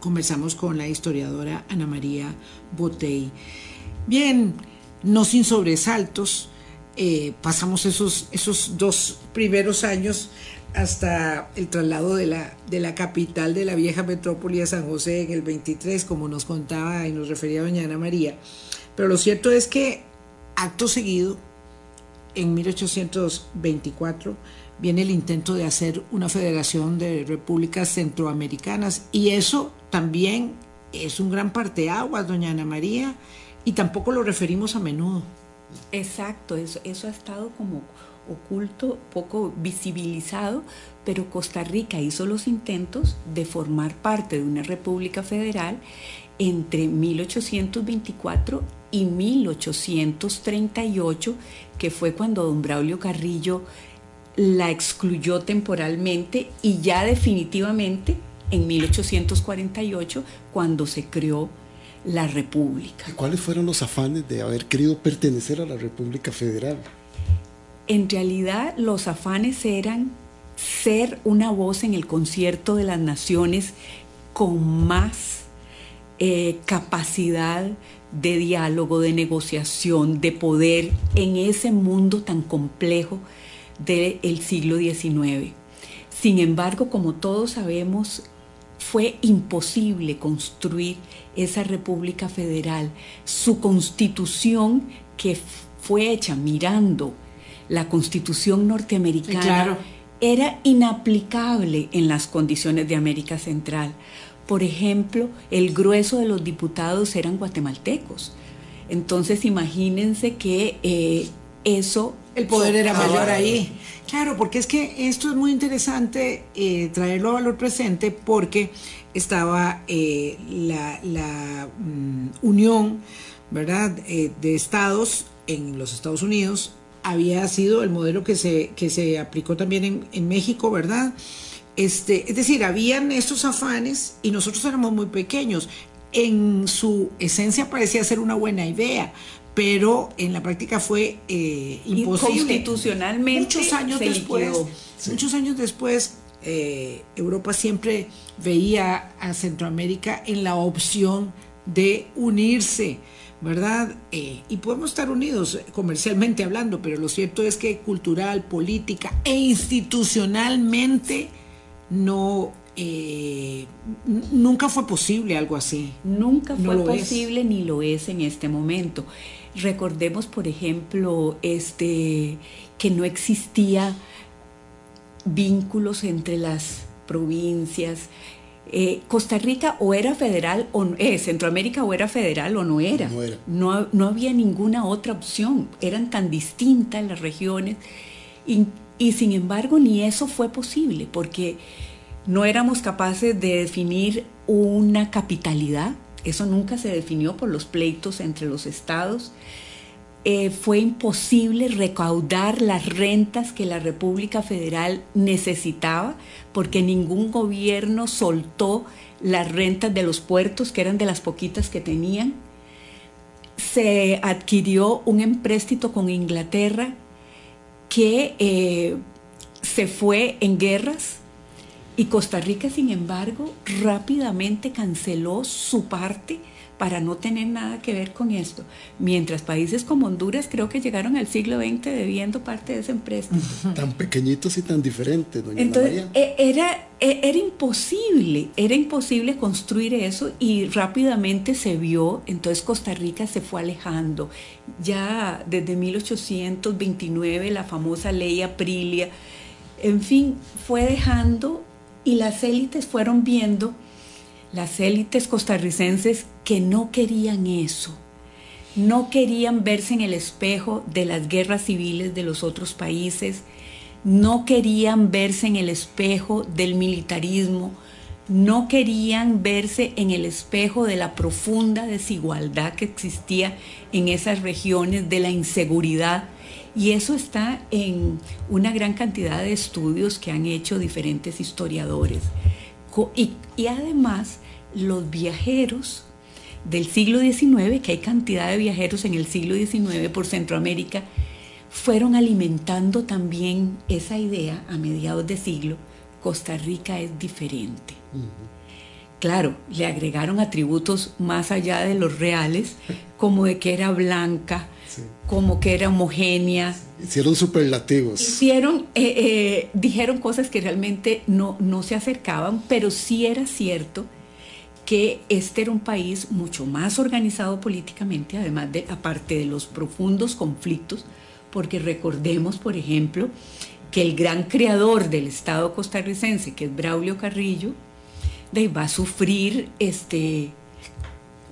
conversamos 0.00 0.54
con 0.54 0.76
la 0.76 0.86
historiadora 0.86 1.64
Ana 1.70 1.86
María 1.86 2.34
Botey. 2.76 3.30
Bien, 4.06 4.52
no 5.02 5.24
sin 5.24 5.44
sobresaltos, 5.44 6.50
eh, 6.94 7.32
pasamos 7.40 7.86
esos, 7.86 8.28
esos 8.32 8.76
dos 8.76 9.18
primeros 9.32 9.82
años 9.82 10.28
hasta 10.74 11.50
el 11.56 11.68
traslado 11.68 12.16
de 12.16 12.26
la, 12.26 12.56
de 12.70 12.80
la 12.80 12.94
capital 12.94 13.54
de 13.54 13.64
la 13.64 13.74
vieja 13.74 14.02
metrópoli 14.02 14.60
a 14.60 14.66
San 14.66 14.88
José 14.88 15.22
en 15.22 15.32
el 15.32 15.42
23, 15.42 16.04
como 16.04 16.28
nos 16.28 16.44
contaba 16.44 17.06
y 17.06 17.12
nos 17.12 17.28
refería 17.28 17.62
doña 17.62 17.84
Ana 17.84 17.98
María. 17.98 18.36
Pero 18.94 19.08
lo 19.08 19.16
cierto 19.16 19.50
es 19.50 19.66
que 19.66 20.02
acto 20.56 20.88
seguido, 20.88 21.36
en 22.34 22.54
1824, 22.54 24.36
viene 24.78 25.02
el 25.02 25.10
intento 25.10 25.54
de 25.54 25.64
hacer 25.64 26.02
una 26.12 26.28
federación 26.28 26.98
de 26.98 27.24
repúblicas 27.26 27.88
centroamericanas 27.88 29.06
y 29.10 29.30
eso 29.30 29.72
también 29.90 30.52
es 30.92 31.20
un 31.20 31.30
gran 31.30 31.52
parteaguas, 31.52 32.28
doña 32.28 32.50
Ana 32.50 32.64
María, 32.64 33.14
y 33.64 33.72
tampoco 33.72 34.12
lo 34.12 34.22
referimos 34.22 34.76
a 34.76 34.80
menudo. 34.80 35.22
Exacto, 35.92 36.56
eso, 36.56 36.80
eso 36.84 37.06
ha 37.06 37.10
estado 37.10 37.50
como 37.50 37.82
oculto, 38.30 38.98
poco 39.12 39.52
visibilizado, 39.56 40.62
pero 41.04 41.28
Costa 41.30 41.64
Rica 41.64 42.00
hizo 42.00 42.24
los 42.26 42.46
intentos 42.46 43.16
de 43.34 43.44
formar 43.44 43.94
parte 43.94 44.36
de 44.36 44.44
una 44.44 44.62
república 44.62 45.22
federal 45.22 45.78
entre 46.38 46.88
1824 46.88 48.62
y 48.90 49.04
1838, 49.04 51.34
que 51.78 51.90
fue 51.90 52.14
cuando 52.14 52.44
don 52.44 52.62
Braulio 52.62 52.98
Carrillo 52.98 53.60
la 54.36 54.70
excluyó 54.70 55.40
temporalmente 55.40 56.48
y 56.62 56.80
ya 56.80 57.04
definitivamente 57.04 58.16
en 58.50 58.66
1848, 58.66 60.24
cuando 60.52 60.86
se 60.86 61.04
creó 61.06 61.50
la 62.04 62.26
República. 62.26 63.06
¿Cuáles 63.16 63.40
fueron 63.40 63.66
los 63.66 63.82
afanes 63.82 64.28
de 64.28 64.42
haber 64.42 64.66
querido 64.66 64.98
pertenecer 64.98 65.60
a 65.60 65.66
la 65.66 65.76
República 65.76 66.32
Federal? 66.32 66.78
En 67.86 68.08
realidad 68.08 68.74
los 68.76 69.08
afanes 69.08 69.64
eran 69.64 70.10
ser 70.56 71.18
una 71.24 71.50
voz 71.50 71.84
en 71.84 71.94
el 71.94 72.06
concierto 72.06 72.74
de 72.74 72.84
las 72.84 72.98
naciones 72.98 73.72
con 74.32 74.86
más 74.86 75.42
eh, 76.18 76.58
capacidad 76.64 77.70
de 78.12 78.36
diálogo, 78.38 79.00
de 79.00 79.12
negociación, 79.12 80.20
de 80.20 80.32
poder 80.32 80.90
en 81.14 81.36
ese 81.36 81.70
mundo 81.70 82.22
tan 82.22 82.42
complejo 82.42 83.18
del 83.78 84.40
siglo 84.40 84.78
XIX. 84.78 85.52
Sin 86.10 86.38
embargo, 86.38 86.90
como 86.90 87.14
todos 87.14 87.52
sabemos, 87.52 88.24
fue 88.78 89.16
imposible 89.22 90.18
construir 90.18 90.96
esa 91.36 91.64
República 91.64 92.28
Federal. 92.28 92.90
Su 93.24 93.60
constitución, 93.60 94.84
que 95.16 95.36
fue 95.80 96.10
hecha 96.10 96.34
mirando 96.36 97.14
la 97.68 97.88
constitución 97.88 98.66
norteamericana, 98.68 99.78
era 100.20 100.58
inaplicable 100.64 101.88
en 101.92 102.08
las 102.08 102.26
condiciones 102.26 102.88
de 102.88 102.96
América 102.96 103.38
Central. 103.38 103.92
Por 104.46 104.62
ejemplo, 104.62 105.28
el 105.50 105.74
grueso 105.74 106.18
de 106.18 106.26
los 106.26 106.42
diputados 106.42 107.14
eran 107.14 107.36
guatemaltecos. 107.36 108.32
Entonces 108.88 109.44
imagínense 109.44 110.36
que 110.36 110.78
eh, 110.82 111.28
eso... 111.64 112.14
El 112.34 112.46
poder 112.46 112.76
era 112.76 112.94
mayor 112.94 113.28
ahí. 113.28 113.72
Claro, 114.08 114.36
porque 114.36 114.58
es 114.58 114.66
que 114.66 115.08
esto 115.08 115.28
es 115.28 115.36
muy 115.36 115.50
interesante 115.50 116.44
eh, 116.54 116.88
traerlo 116.94 117.30
a 117.30 117.32
valor 117.34 117.56
presente 117.56 118.10
porque 118.10 118.70
estaba 119.12 119.82
eh, 119.88 120.38
la, 120.48 121.68
mm, 121.78 122.28
unión, 122.46 123.00
¿verdad?, 123.50 123.98
eh, 124.06 124.30
de 124.40 124.54
estados 124.54 125.26
en 125.46 125.78
los 125.78 125.92
Estados 125.92 126.22
Unidos 126.22 126.72
había 127.02 127.46
sido 127.48 127.82
el 127.82 127.90
modelo 127.90 128.24
que 128.24 128.36
se, 128.36 128.70
que 128.76 128.90
se 128.90 129.18
aplicó 129.18 129.56
también 129.56 130.06
en, 130.12 130.28
México, 130.28 130.70
¿verdad? 130.70 131.14
Este, 131.76 132.28
es 132.28 132.36
decir, 132.36 132.64
habían 132.64 133.12
estos 133.12 133.44
afanes 133.44 134.16
y 134.22 134.30
nosotros 134.30 134.64
éramos 134.64 134.92
muy 134.92 135.06
pequeños. 135.06 135.68
En 136.12 136.66
su 136.68 137.10
esencia 137.18 137.70
parecía 137.70 138.02
ser 138.04 138.18
una 138.18 138.34
buena 138.34 138.66
idea, 138.66 139.12
pero 139.54 140.10
en 140.18 140.32
la 140.32 140.42
práctica 140.42 140.80
fue 140.80 141.18
eh, 141.28 141.80
imposible. 141.84 142.38
Constitucionalmente 142.38 143.40
muchos 143.40 143.72
años 143.72 144.00
después, 144.00 144.56
muchos 145.08 145.34
años 145.34 145.56
después, 145.56 146.18
eh, 146.42 147.02
Europa 147.16 147.52
siempre 147.52 148.08
veía 148.42 149.12
a 149.18 149.34
Centroamérica 149.34 150.22
en 150.24 150.44
la 150.44 150.54
opción 150.54 151.32
de 151.66 152.06
unirse, 152.14 152.98
¿verdad? 153.40 153.96
Eh, 154.12 154.42
y 154.48 154.58
podemos 154.58 154.90
estar 154.90 155.10
unidos 155.10 155.58
comercialmente 155.72 156.44
hablando, 156.44 156.80
pero 156.80 156.96
lo 156.96 157.08
cierto 157.08 157.42
es 157.42 157.56
que 157.56 157.78
cultural, 157.78 158.44
política 158.44 159.12
e 159.24 159.34
institucionalmente 159.34 161.28
no 161.90 162.52
eh, 162.80 163.66
nunca 164.06 164.68
fue 164.68 164.86
posible 164.86 165.36
algo 165.36 165.56
así. 165.56 165.92
Nunca 166.04 166.54
fue 166.54 166.76
posible 166.84 167.42
ni 167.42 167.64
lo 167.64 167.82
es 167.82 168.08
en 168.08 168.20
este 168.20 168.48
momento. 168.48 169.04
Recordemos, 169.62 170.26
por 170.26 170.46
ejemplo, 170.46 171.36
este 171.42 172.38
que 172.78 172.90
no 172.90 173.04
existía 173.04 173.94
vínculos 175.24 176.04
entre 176.04 176.38
las 176.38 176.86
provincias. 177.06 178.08
Eh, 178.70 179.00
Costa 179.08 179.38
Rica 179.38 179.76
o 179.80 179.94
era 179.94 180.14
federal, 180.14 180.68
o 180.72 180.86
eh, 180.98 181.18
Centroamérica 181.18 181.82
o 181.84 181.92
era 181.94 182.06
federal 182.06 182.56
o 182.56 182.64
no 182.64 182.80
era. 182.80 183.10
No, 183.46 183.88
no, 183.92 184.06
había 184.06 184.32
ninguna 184.32 184.84
otra 184.84 185.12
opción. 185.12 185.68
Eran 185.80 186.10
tan 186.10 186.30
distintas 186.30 187.02
las 187.04 187.20
regiones. 187.20 187.76
Y, 188.46 188.66
y 188.98 189.12
sin 189.12 189.32
embargo, 189.32 189.78
ni 189.78 190.02
eso 190.02 190.26
fue 190.26 190.50
posible, 190.50 191.08
porque 191.10 191.56
no 192.26 192.44
éramos 192.44 192.82
capaces 192.82 193.40
de 193.40 193.56
definir 193.56 194.24
una 194.46 195.10
capitalidad. 195.10 195.92
Eso 196.28 196.46
nunca 196.46 196.78
se 196.78 196.88
definió 196.88 197.36
por 197.36 197.48
los 197.48 197.64
pleitos 197.64 198.20
entre 198.20 198.46
los 198.46 198.66
estados. 198.66 199.32
eh, 200.24 200.50
fue 200.50 200.78
imposible 200.80 201.68
recaudar 201.68 202.60
las 202.60 202.86
rentas 202.86 203.52
que 203.52 203.64
la 203.64 203.78
República 203.78 204.42
Federal 204.42 205.02
necesitaba 205.14 206.16
porque 206.52 206.82
ningún 206.82 207.30
gobierno 207.30 208.06
soltó 208.08 208.84
las 209.20 209.50
rentas 209.50 209.94
de 209.94 210.02
los 210.02 210.20
puertos, 210.20 210.72
que 210.72 210.80
eran 210.82 210.98
de 210.98 211.06
las 211.06 211.20
poquitas 211.20 211.70
que 211.70 211.80
tenían. 211.80 212.34
Se 213.56 214.20
adquirió 214.22 215.02
un 215.06 215.20
empréstito 215.20 215.92
con 215.92 216.08
Inglaterra 216.10 216.94
que 217.88 218.34
eh, 218.38 218.96
se 219.62 219.86
fue 219.86 220.36
en 220.40 220.58
guerras 220.58 221.20
y 221.98 222.04
Costa 222.04 222.38
Rica, 222.38 222.70
sin 222.70 222.90
embargo, 222.90 223.52
rápidamente 223.82 224.70
canceló 224.70 225.42
su 225.42 225.86
parte 225.86 226.38
para 226.78 227.00
no 227.00 227.16
tener 227.16 227.48
nada 227.48 227.82
que 227.82 227.92
ver 227.92 228.12
con 228.12 228.30
esto. 228.30 228.62
Mientras 229.00 229.42
países 229.42 229.82
como 229.82 230.06
Honduras 230.06 230.48
creo 230.48 230.68
que 230.68 230.80
llegaron 230.80 231.16
al 231.16 231.26
siglo 231.26 231.58
XX 231.58 231.86
debiendo 231.86 232.44
parte 232.44 232.74
de 232.74 232.80
ese 232.80 232.92
empréstito. 232.92 233.44
Tan 233.74 233.94
pequeñitos 233.94 234.56
y 234.58 234.62
tan 234.62 234.80
diferentes, 234.80 235.44
doña 235.44 235.60
Entonces, 235.60 236.06
María. 236.06 236.10
e, 236.14 236.36
Era, 236.38 236.86
e, 237.00 237.18
era 237.24 237.36
imposible, 237.36 238.50
era 238.56 238.76
imposible 238.76 239.36
construir 239.36 239.92
eso 239.92 240.30
y 240.38 240.66
rápidamente 240.68 241.56
se 241.56 241.76
vio, 241.76 242.22
entonces 242.26 242.62
Costa 242.62 242.94
Rica 242.94 243.26
se 243.26 243.40
fue 243.40 243.60
alejando. 243.62 244.30
Ya 244.80 245.42
desde 245.50 245.74
1829 245.74 247.50
la 247.50 247.64
famosa 247.64 248.12
ley 248.12 248.40
Aprilia, 248.42 249.08
en 249.82 250.00
fin, 250.00 250.36
fue 250.64 250.84
dejando 250.84 251.64
y 252.08 252.14
las 252.14 252.42
élites 252.42 252.86
fueron 252.86 253.22
viendo, 253.22 253.74
las 254.54 254.80
élites 254.80 255.28
costarricenses 255.28 256.24
que 256.42 256.58
no 256.58 256.90
querían 256.90 257.46
eso, 257.46 257.94
no 258.76 259.10
querían 259.10 259.62
verse 259.62 259.92
en 259.92 260.00
el 260.00 260.14
espejo 260.14 260.82
de 260.90 261.04
las 261.04 261.28
guerras 261.28 261.66
civiles 261.66 262.14
de 262.14 262.22
los 262.22 262.42
otros 262.42 262.72
países, 262.72 263.42
no 264.04 264.46
querían 264.46 265.10
verse 265.10 265.48
en 265.48 265.56
el 265.56 265.68
espejo 265.68 266.44
del 266.44 266.76
militarismo, 266.76 267.72
no 268.26 268.68
querían 268.68 269.42
verse 269.42 269.92
en 269.96 270.10
el 270.10 270.24
espejo 270.24 270.86
de 270.86 270.96
la 270.96 271.14
profunda 271.14 271.86
desigualdad 271.86 272.72
que 272.72 272.86
existía 272.86 273.58
en 273.92 274.08
esas 274.08 274.40
regiones, 274.40 275.10
de 275.10 275.20
la 275.20 275.28
inseguridad. 275.28 276.24
Y 276.78 276.92
eso 276.92 277.14
está 277.14 277.60
en 277.72 278.20
una 278.48 278.70
gran 278.72 278.92
cantidad 278.92 279.38
de 279.38 279.52
estudios 279.52 280.20
que 280.20 280.30
han 280.30 280.46
hecho 280.46 280.78
diferentes 280.78 281.40
historiadores. 281.40 282.22
Y, 283.16 283.66
además 283.66 284.38
los 284.76 285.10
viajeros 285.10 286.04
del 286.64 286.86
siglo 286.86 287.18
XIX, 287.18 287.80
que 287.82 287.92
hay 287.92 287.98
cantidad 287.98 288.48
de 288.48 288.58
viajeros 288.58 289.04
en 289.04 289.14
el 289.14 289.26
siglo 289.26 289.56
XIX 289.56 290.08
por 290.10 290.24
Centroamérica, 290.24 291.02
fueron 291.68 292.14
alimentando 292.14 293.02
también 293.02 293.76
esa 293.88 294.16
idea 294.16 294.64
a 294.68 294.78
mediados 294.78 295.26
de 295.26 295.36
siglo, 295.36 295.76
Costa 296.22 296.56
Rica 296.58 297.00
es 297.00 297.18
diferente. 297.18 297.94
Claro, 299.20 299.56
le 299.70 299.86
agregaron 299.86 300.38
atributos 300.38 301.14
más 301.18 301.50
allá 301.50 301.80
de 301.80 301.94
los 301.94 302.18
reales, 302.18 302.76
como 303.16 303.46
de 303.46 303.58
que 303.58 303.74
era 303.74 303.90
blanca, 303.90 304.68
sí. 304.88 305.02
como 305.26 305.58
que 305.58 305.74
era 305.74 305.88
homogénea. 305.88 306.76
Hicieron 307.02 307.34
superlativos. 307.34 308.20
Hicieron, 308.20 308.86
eh, 308.94 309.14
eh, 309.16 309.70
dijeron 309.74 310.18
cosas 310.18 310.48
que 310.48 310.60
realmente 310.60 311.22
no, 311.26 311.56
no 311.58 311.82
se 311.82 311.96
acercaban, 311.96 312.62
pero 312.68 312.90
sí 312.92 313.26
era 313.26 313.46
cierto 313.46 314.04
que 314.88 315.20
este 315.28 315.62
era 315.62 315.70
un 315.70 315.80
país 315.80 316.30
mucho 316.30 316.64
más 316.64 316.98
organizado 316.98 317.60
políticamente, 317.60 318.38
además 318.38 318.72
de, 318.72 318.86
aparte 318.88 319.36
de 319.36 319.44
los 319.44 319.66
profundos 319.66 320.34
conflictos, 320.34 321.04
porque 321.50 321.78
recordemos, 321.78 322.56
por 322.56 322.74
ejemplo, 322.74 323.28
que 323.90 324.00
el 324.00 324.16
gran 324.16 324.44
creador 324.44 325.10
del 325.10 325.26
Estado 325.26 325.74
costarricense, 325.74 326.54
que 326.54 326.66
es 326.66 326.74
Braulio 326.74 327.18
Carrillo, 327.18 327.72
va 328.54 328.82
a 328.82 328.88
sufrir 328.88 329.70
este, 329.78 330.50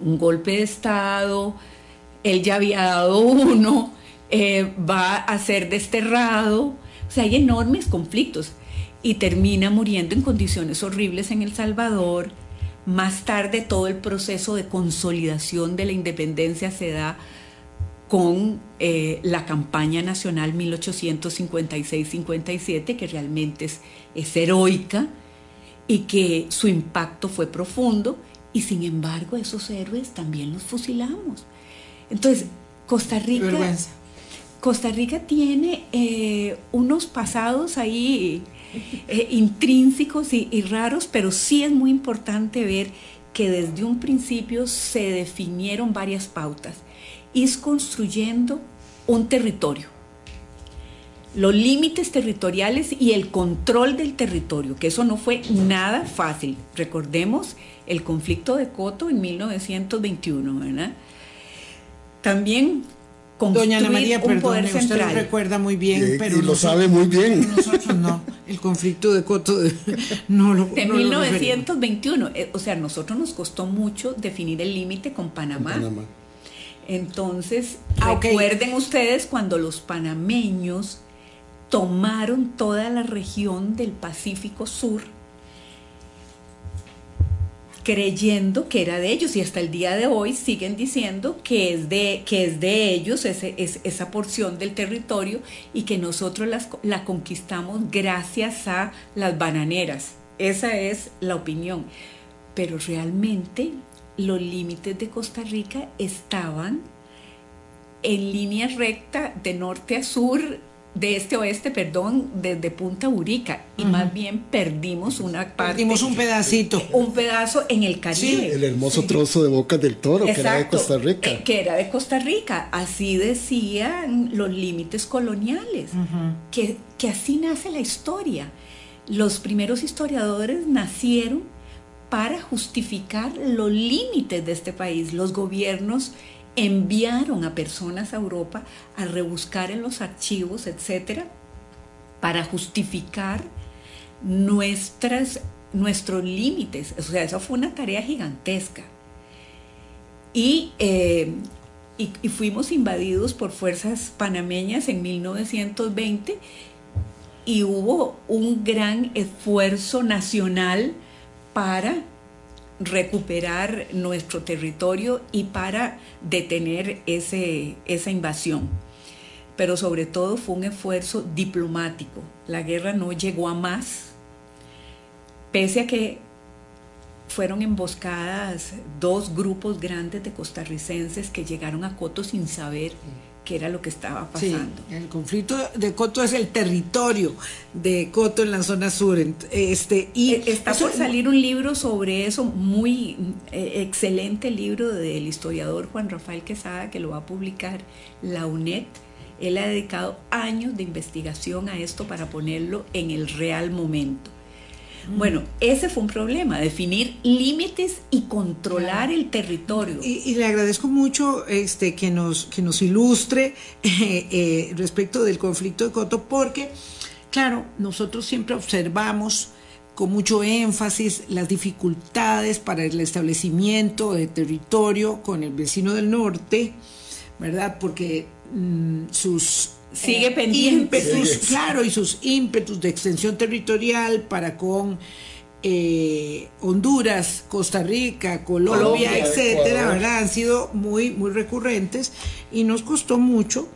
un 0.01 0.19
golpe 0.19 0.51
de 0.53 0.63
Estado, 0.63 1.55
él 2.23 2.43
ya 2.43 2.55
había 2.57 2.83
dado 2.83 3.21
uno, 3.21 3.93
eh, 4.31 4.73
va 4.89 5.17
a 5.17 5.39
ser 5.39 5.71
desterrado, 5.71 6.65
o 6.65 6.77
sea, 7.09 7.25
hay 7.25 7.37
enormes 7.37 7.87
conflictos 7.87 8.53
y 9.03 9.15
termina 9.15 9.71
muriendo 9.71 10.15
en 10.15 10.21
condiciones 10.23 10.83
horribles 10.83 11.31
en 11.31 11.43
El 11.43 11.53
Salvador. 11.53 12.33
Más 12.87 13.25
tarde 13.25 13.61
todo 13.61 13.87
el 13.87 13.95
proceso 13.97 14.57
de 14.57 14.67
consolidación 14.67 15.77
de 15.77 15.85
la 15.85 15.93
independencia 15.93 16.71
se 16.71 16.91
da 16.91 17.19
con 18.09 18.61
eh, 18.79 19.21
la 19.23 19.45
campaña 19.47 20.03
nacional 20.03 20.55
1856-57, 20.55 22.97
que 22.97 23.07
realmente 23.07 23.67
es, 23.67 23.81
es, 24.15 24.37
heroica 24.37 25.09
y 25.89 26.01
que 26.01 26.47
su 26.49 26.69
impacto 26.69 27.29
fue 27.29 27.47
profundo, 27.47 28.17
y 28.53 28.63
sin 28.63 28.83
embargo 28.83 29.37
esos 29.37 29.69
héroes 29.71 30.11
también 30.11 30.53
los 30.53 30.63
fusilamos. 30.63 31.45
Entonces, 32.11 32.47
Costa 32.87 33.19
Rica, 33.19 33.77
Costa 34.61 34.91
Rica 34.91 35.21
tiene 35.21 35.85
eh, 35.93 36.57
unos 36.73 37.07
pasados 37.07 37.79
ahí 37.79 38.43
eh, 39.09 39.29
intrínsecos 39.31 40.33
y, 40.33 40.49
y 40.51 40.63
raros, 40.63 41.09
pero 41.11 41.31
sí 41.31 41.65
es 41.65 41.71
muy 41.71 41.91
importante 41.91 42.65
ver 42.65 42.91
que 43.33 43.51
desde 43.51 43.85
un 43.85 44.01
principio 44.01 44.67
se 44.67 45.11
definieron 45.11 45.93
varias 45.93 46.27
pautas 46.27 46.77
es 47.43 47.57
construyendo 47.57 48.61
un 49.07 49.29
territorio. 49.29 49.89
Los 51.37 51.55
límites 51.55 52.11
territoriales 52.13 52.95
y 52.99 53.13
el 53.13 53.29
control 53.29 53.97
del 53.97 54.15
territorio, 54.15 54.75
que 54.77 54.87
eso 54.89 55.05
no 55.05 55.17
fue 55.17 55.43
nada 55.51 56.05
fácil. 56.07 56.57
Recordemos 56.75 57.57
el 57.87 58.03
conflicto 58.03 58.57
de 58.57 58.69
Coto 58.71 59.11
en 59.11 59.21
1921, 59.21 60.59
¿verdad? 60.59 60.93
También 62.23 62.83
Doña 63.39 63.79
Ana 63.79 63.91
María, 63.91 64.23
poder 64.23 64.65
usted 64.65 64.81
central. 64.81 65.11
lo 65.11 65.15
recuerda 65.21 65.59
muy 65.59 65.77
bien, 65.77 66.15
Y- 66.15 66.19
pero 66.19 66.39
y 66.39 66.41
lo 66.41 66.47
nosotros- 66.53 66.61
sabe 66.61 66.89
muy 66.89 67.07
bien. 67.07 67.47
Nosotros 67.55 67.95
no. 67.97 68.23
El 68.49 68.59
conflicto 68.61 69.13
de 69.13 69.23
Coto 69.25 69.59
de- 69.59 69.75
no 70.29 70.55
lo 70.55 70.65
De 70.67 70.87
no 70.87 70.95
lo 70.95 70.99
1921, 71.01 72.31
eh, 72.35 72.49
o 72.55 72.59
sea, 72.59 72.73
a 72.73 72.77
nosotros 72.77 73.19
nos 73.19 73.35
costó 73.35 73.67
mucho 73.67 74.15
definir 74.15 74.63
el 74.63 74.73
límite 74.75 75.13
con 75.13 75.29
Panamá. 75.31 75.73
Panamá. 75.75 76.03
Entonces, 76.89 77.77
Ah, 78.01 78.13
ok. 78.13 78.25
recuerden 78.25 78.73
ustedes 78.73 79.27
cuando 79.27 79.59
los 79.59 79.81
panameños 79.81 81.01
tomaron 81.71 82.53
toda 82.57 82.91
la 82.91 83.03
región 83.03 83.77
del 83.77 83.91
Pacífico 83.91 84.67
Sur, 84.67 85.03
creyendo 87.85 88.69
que 88.69 88.83
era 88.83 88.99
de 88.99 89.13
ellos 89.13 89.37
y 89.37 89.41
hasta 89.41 89.61
el 89.61 89.71
día 89.71 89.95
de 89.97 90.09
hoy 90.09 90.33
siguen 90.35 90.77
diciendo 90.77 91.39
que 91.45 91.73
es 91.73 91.89
de, 91.89 92.25
que 92.27 92.45
es 92.45 92.59
de 92.59 92.91
ellos 92.91 93.25
esa 93.25 94.11
porción 94.11 94.59
del 94.59 94.75
territorio 94.75 95.41
y 95.73 95.83
que 95.83 95.97
nosotros 95.97 96.49
las- 96.49 96.69
la 96.83 97.05
conquistamos 97.05 97.83
gracias 97.93 98.67
a 98.67 98.93
las 99.15 99.39
bananeras. 99.39 100.15
Esa 100.39 100.77
es 100.77 101.11
la 101.21 101.37
opinión. 101.37 101.85
Pero 102.57 102.77
realmente 102.79 103.71
los 104.17 104.41
límites 104.41 104.99
de 104.99 105.09
Costa 105.09 105.43
Rica 105.43 105.89
estaban 105.99 106.81
en 108.03 108.33
línea 108.33 108.67
recta 108.69 109.33
de 109.45 109.55
norte 109.55 109.97
a 109.97 110.03
sur, 110.03 110.41
de 110.99 111.17
este 111.17 111.37
a 111.37 111.41
oeste, 111.41 111.71
perdón, 111.71 112.31
desde 112.41 112.71
Punta 112.71 113.09
Urica. 113.09 113.65
Y 113.77 113.85
más 113.85 114.13
bien 114.13 114.45
perdimos 114.51 115.21
una 115.21 115.41
parte. 115.55 115.73
Perdimos 115.75 116.03
un 116.03 116.17
pedacito. 116.17 116.83
un 116.93 117.13
pedazo 117.13 117.65
en 117.69 117.83
el 117.83 118.01
Caribe. 118.01 118.53
El 118.55 118.65
hermoso 118.65 119.05
trozo 119.05 119.43
de 119.43 119.51
Bocas 119.51 119.81
del 119.81 119.97
Toro, 119.97 120.25
que 120.25 120.33
era 120.33 120.55
de 120.55 120.69
Costa 120.69 120.97
Rica. 120.97 121.31
eh, 121.31 121.43
que 121.45 121.61
era 121.61 121.75
de 121.75 121.91
Costa 121.91 122.19
Rica. 122.19 122.69
Así 122.73 123.17
decían 123.19 124.31
los 124.33 124.51
límites 124.51 125.07
coloniales. 125.07 125.91
que, 126.51 126.79
que 126.99 127.09
así 127.11 127.37
nace 127.37 127.71
la 127.71 127.81
historia. 127.81 128.51
Los 129.07 129.39
primeros 129.39 129.83
historiadores 129.83 130.67
nacieron 130.67 131.43
para 132.09 132.41
justificar 132.41 133.37
los 133.37 133.71
límites 133.71 134.47
de 134.47 134.53
este 134.53 134.73
país. 134.73 135.13
Los 135.13 135.33
gobiernos 135.33 136.13
enviaron 136.57 137.45
a 137.45 137.55
personas 137.55 138.13
a 138.13 138.17
Europa 138.17 138.65
a 138.97 139.05
rebuscar 139.05 139.71
en 139.71 139.83
los 139.83 140.01
archivos, 140.01 140.67
etcétera, 140.67 141.27
para 142.21 142.45
justificar 142.45 143.43
nuestras, 144.23 145.43
nuestros 145.73 146.25
límites. 146.25 146.95
O 146.99 147.03
sea, 147.03 147.23
eso 147.23 147.39
fue 147.41 147.59
una 147.59 147.75
tarea 147.75 148.03
gigantesca. 148.03 148.83
Y, 150.33 150.73
eh, 150.79 151.33
y, 151.99 152.11
y 152.23 152.29
fuimos 152.29 152.73
invadidos 152.73 153.33
por 153.35 153.53
fuerzas 153.53 154.13
panameñas 154.17 154.89
en 154.89 155.03
1920 155.03 156.39
y 157.47 157.63
hubo 157.63 158.17
un 158.29 158.65
gran 158.65 159.13
esfuerzo 159.15 160.03
nacional 160.03 160.95
para 161.55 162.03
recuperar 162.81 163.87
nuestro 163.93 164.43
territorio 164.43 165.23
y 165.33 165.45
para 165.45 165.99
detener 166.23 167.03
ese, 167.07 167.77
esa 167.87 168.11
invasión. 168.11 168.69
Pero 169.57 169.77
sobre 169.77 170.05
todo 170.05 170.37
fue 170.37 170.57
un 170.57 170.65
esfuerzo 170.65 171.25
diplomático. 171.35 172.23
La 172.47 172.63
guerra 172.63 172.93
no 172.93 173.13
llegó 173.13 173.49
a 173.49 173.55
más, 173.55 174.13
pese 175.53 175.81
a 175.81 175.87
que 175.87 176.19
fueron 177.29 177.63
emboscadas 177.63 178.75
dos 179.01 179.35
grupos 179.35 179.81
grandes 179.81 180.23
de 180.23 180.33
costarricenses 180.33 181.31
que 181.31 181.45
llegaron 181.45 181.85
a 181.85 181.97
Coto 181.97 182.23
sin 182.23 182.47
saber 182.47 182.93
qué 183.47 183.57
era 183.57 183.71
lo 183.71 183.81
que 183.81 183.89
estaba 183.89 184.29
pasando. 184.31 184.83
el 184.91 185.07
conflicto 185.07 185.57
de 185.77 185.95
Coto 185.95 186.23
es 186.23 186.35
el 186.35 186.49
territorio 186.49 187.35
de 187.73 188.11
Coto 188.11 188.43
en 188.43 188.51
la 188.51 188.63
zona 188.63 188.91
sur. 188.91 189.19
Este, 189.51 190.11
y 190.13 190.35
e, 190.35 190.51
Está 190.51 190.75
por 190.75 190.93
salir 190.93 191.29
un 191.29 191.41
libro 191.41 191.75
sobre 191.75 192.27
eso, 192.27 192.45
muy 192.45 193.17
eh, 193.53 193.75
excelente 193.77 194.51
libro 194.51 194.89
del 194.89 195.27
historiador 195.27 195.89
Juan 195.91 196.11
Rafael 196.11 196.43
Quesada, 196.43 196.91
que 196.91 197.01
lo 197.01 197.11
va 197.11 197.19
a 197.19 197.27
publicar 197.27 197.81
la 198.21 198.45
UNED. 198.45 198.85
Él 199.41 199.59
ha 199.59 199.67
dedicado 199.67 200.19
años 200.31 200.77
de 200.77 200.83
investigación 200.83 201.69
a 201.69 201.79
esto 201.79 202.07
para 202.07 202.29
ponerlo 202.29 202.85
en 202.93 203.11
el 203.11 203.29
real 203.29 203.71
momento. 203.71 204.36
Bueno, 205.09 205.43
ese 205.61 205.89
fue 205.89 206.03
un 206.03 206.09
problema, 206.09 206.59
definir 206.59 207.17
límites 207.23 207.99
y 208.11 208.23
controlar 208.23 209.13
el 209.13 209.31
territorio. 209.31 210.01
Y, 210.03 210.35
le 210.35 210.45
agradezco 210.45 210.89
mucho 210.89 211.47
este, 211.47 211.95
que, 211.95 212.11
nos, 212.11 212.47
que 212.47 212.61
nos 212.63 212.83
ilustre 212.83 213.55
eh, 213.83 214.27
eh, 214.31 214.73
respecto 214.77 215.23
del 215.23 215.39
conflicto 215.39 215.85
de 215.85 215.93
Coto, 215.93 216.25
porque, 216.25 216.71
claro, 217.31 217.65
nosotros 217.79 218.27
siempre 218.27 218.57
observamos 218.57 219.51
con 219.95 220.11
mucho 220.11 220.43
énfasis 220.43 221.23
las 221.29 221.49
dificultades 221.49 222.59
para 222.59 222.85
el 222.85 223.01
establecimiento 223.01 224.13
de 224.13 224.27
territorio 224.27 225.23
con 225.23 225.43
el 225.43 225.53
vecino 225.53 225.95
del 225.95 226.11
norte, 226.11 226.75
¿verdad? 227.39 227.79
Porque 227.81 228.27
mm, 228.53 229.05
sus 229.11 229.76
sigue 229.97 230.29
eh, 230.29 230.31
pendiente. 230.33 231.03
claro, 231.49 231.83
y 231.83 231.91
sus 231.91 232.19
ímpetus 232.23 232.81
de 232.81 232.89
extensión 232.89 233.37
territorial 233.39 234.23
para 234.23 234.57
con 234.57 234.99
eh, 235.63 236.49
Honduras, 236.61 237.45
Costa 237.49 237.83
Rica, 237.83 238.45
Colombia, 238.45 239.19
etcétera, 239.19 239.89
¿verdad? 239.89 240.19
Han 240.19 240.29
sido 240.29 240.71
muy, 240.73 241.11
muy 241.11 241.31
recurrentes 241.31 242.13
y 242.53 242.65
nos 242.65 242.83
costó 242.83 243.19
mucho. 243.19 243.69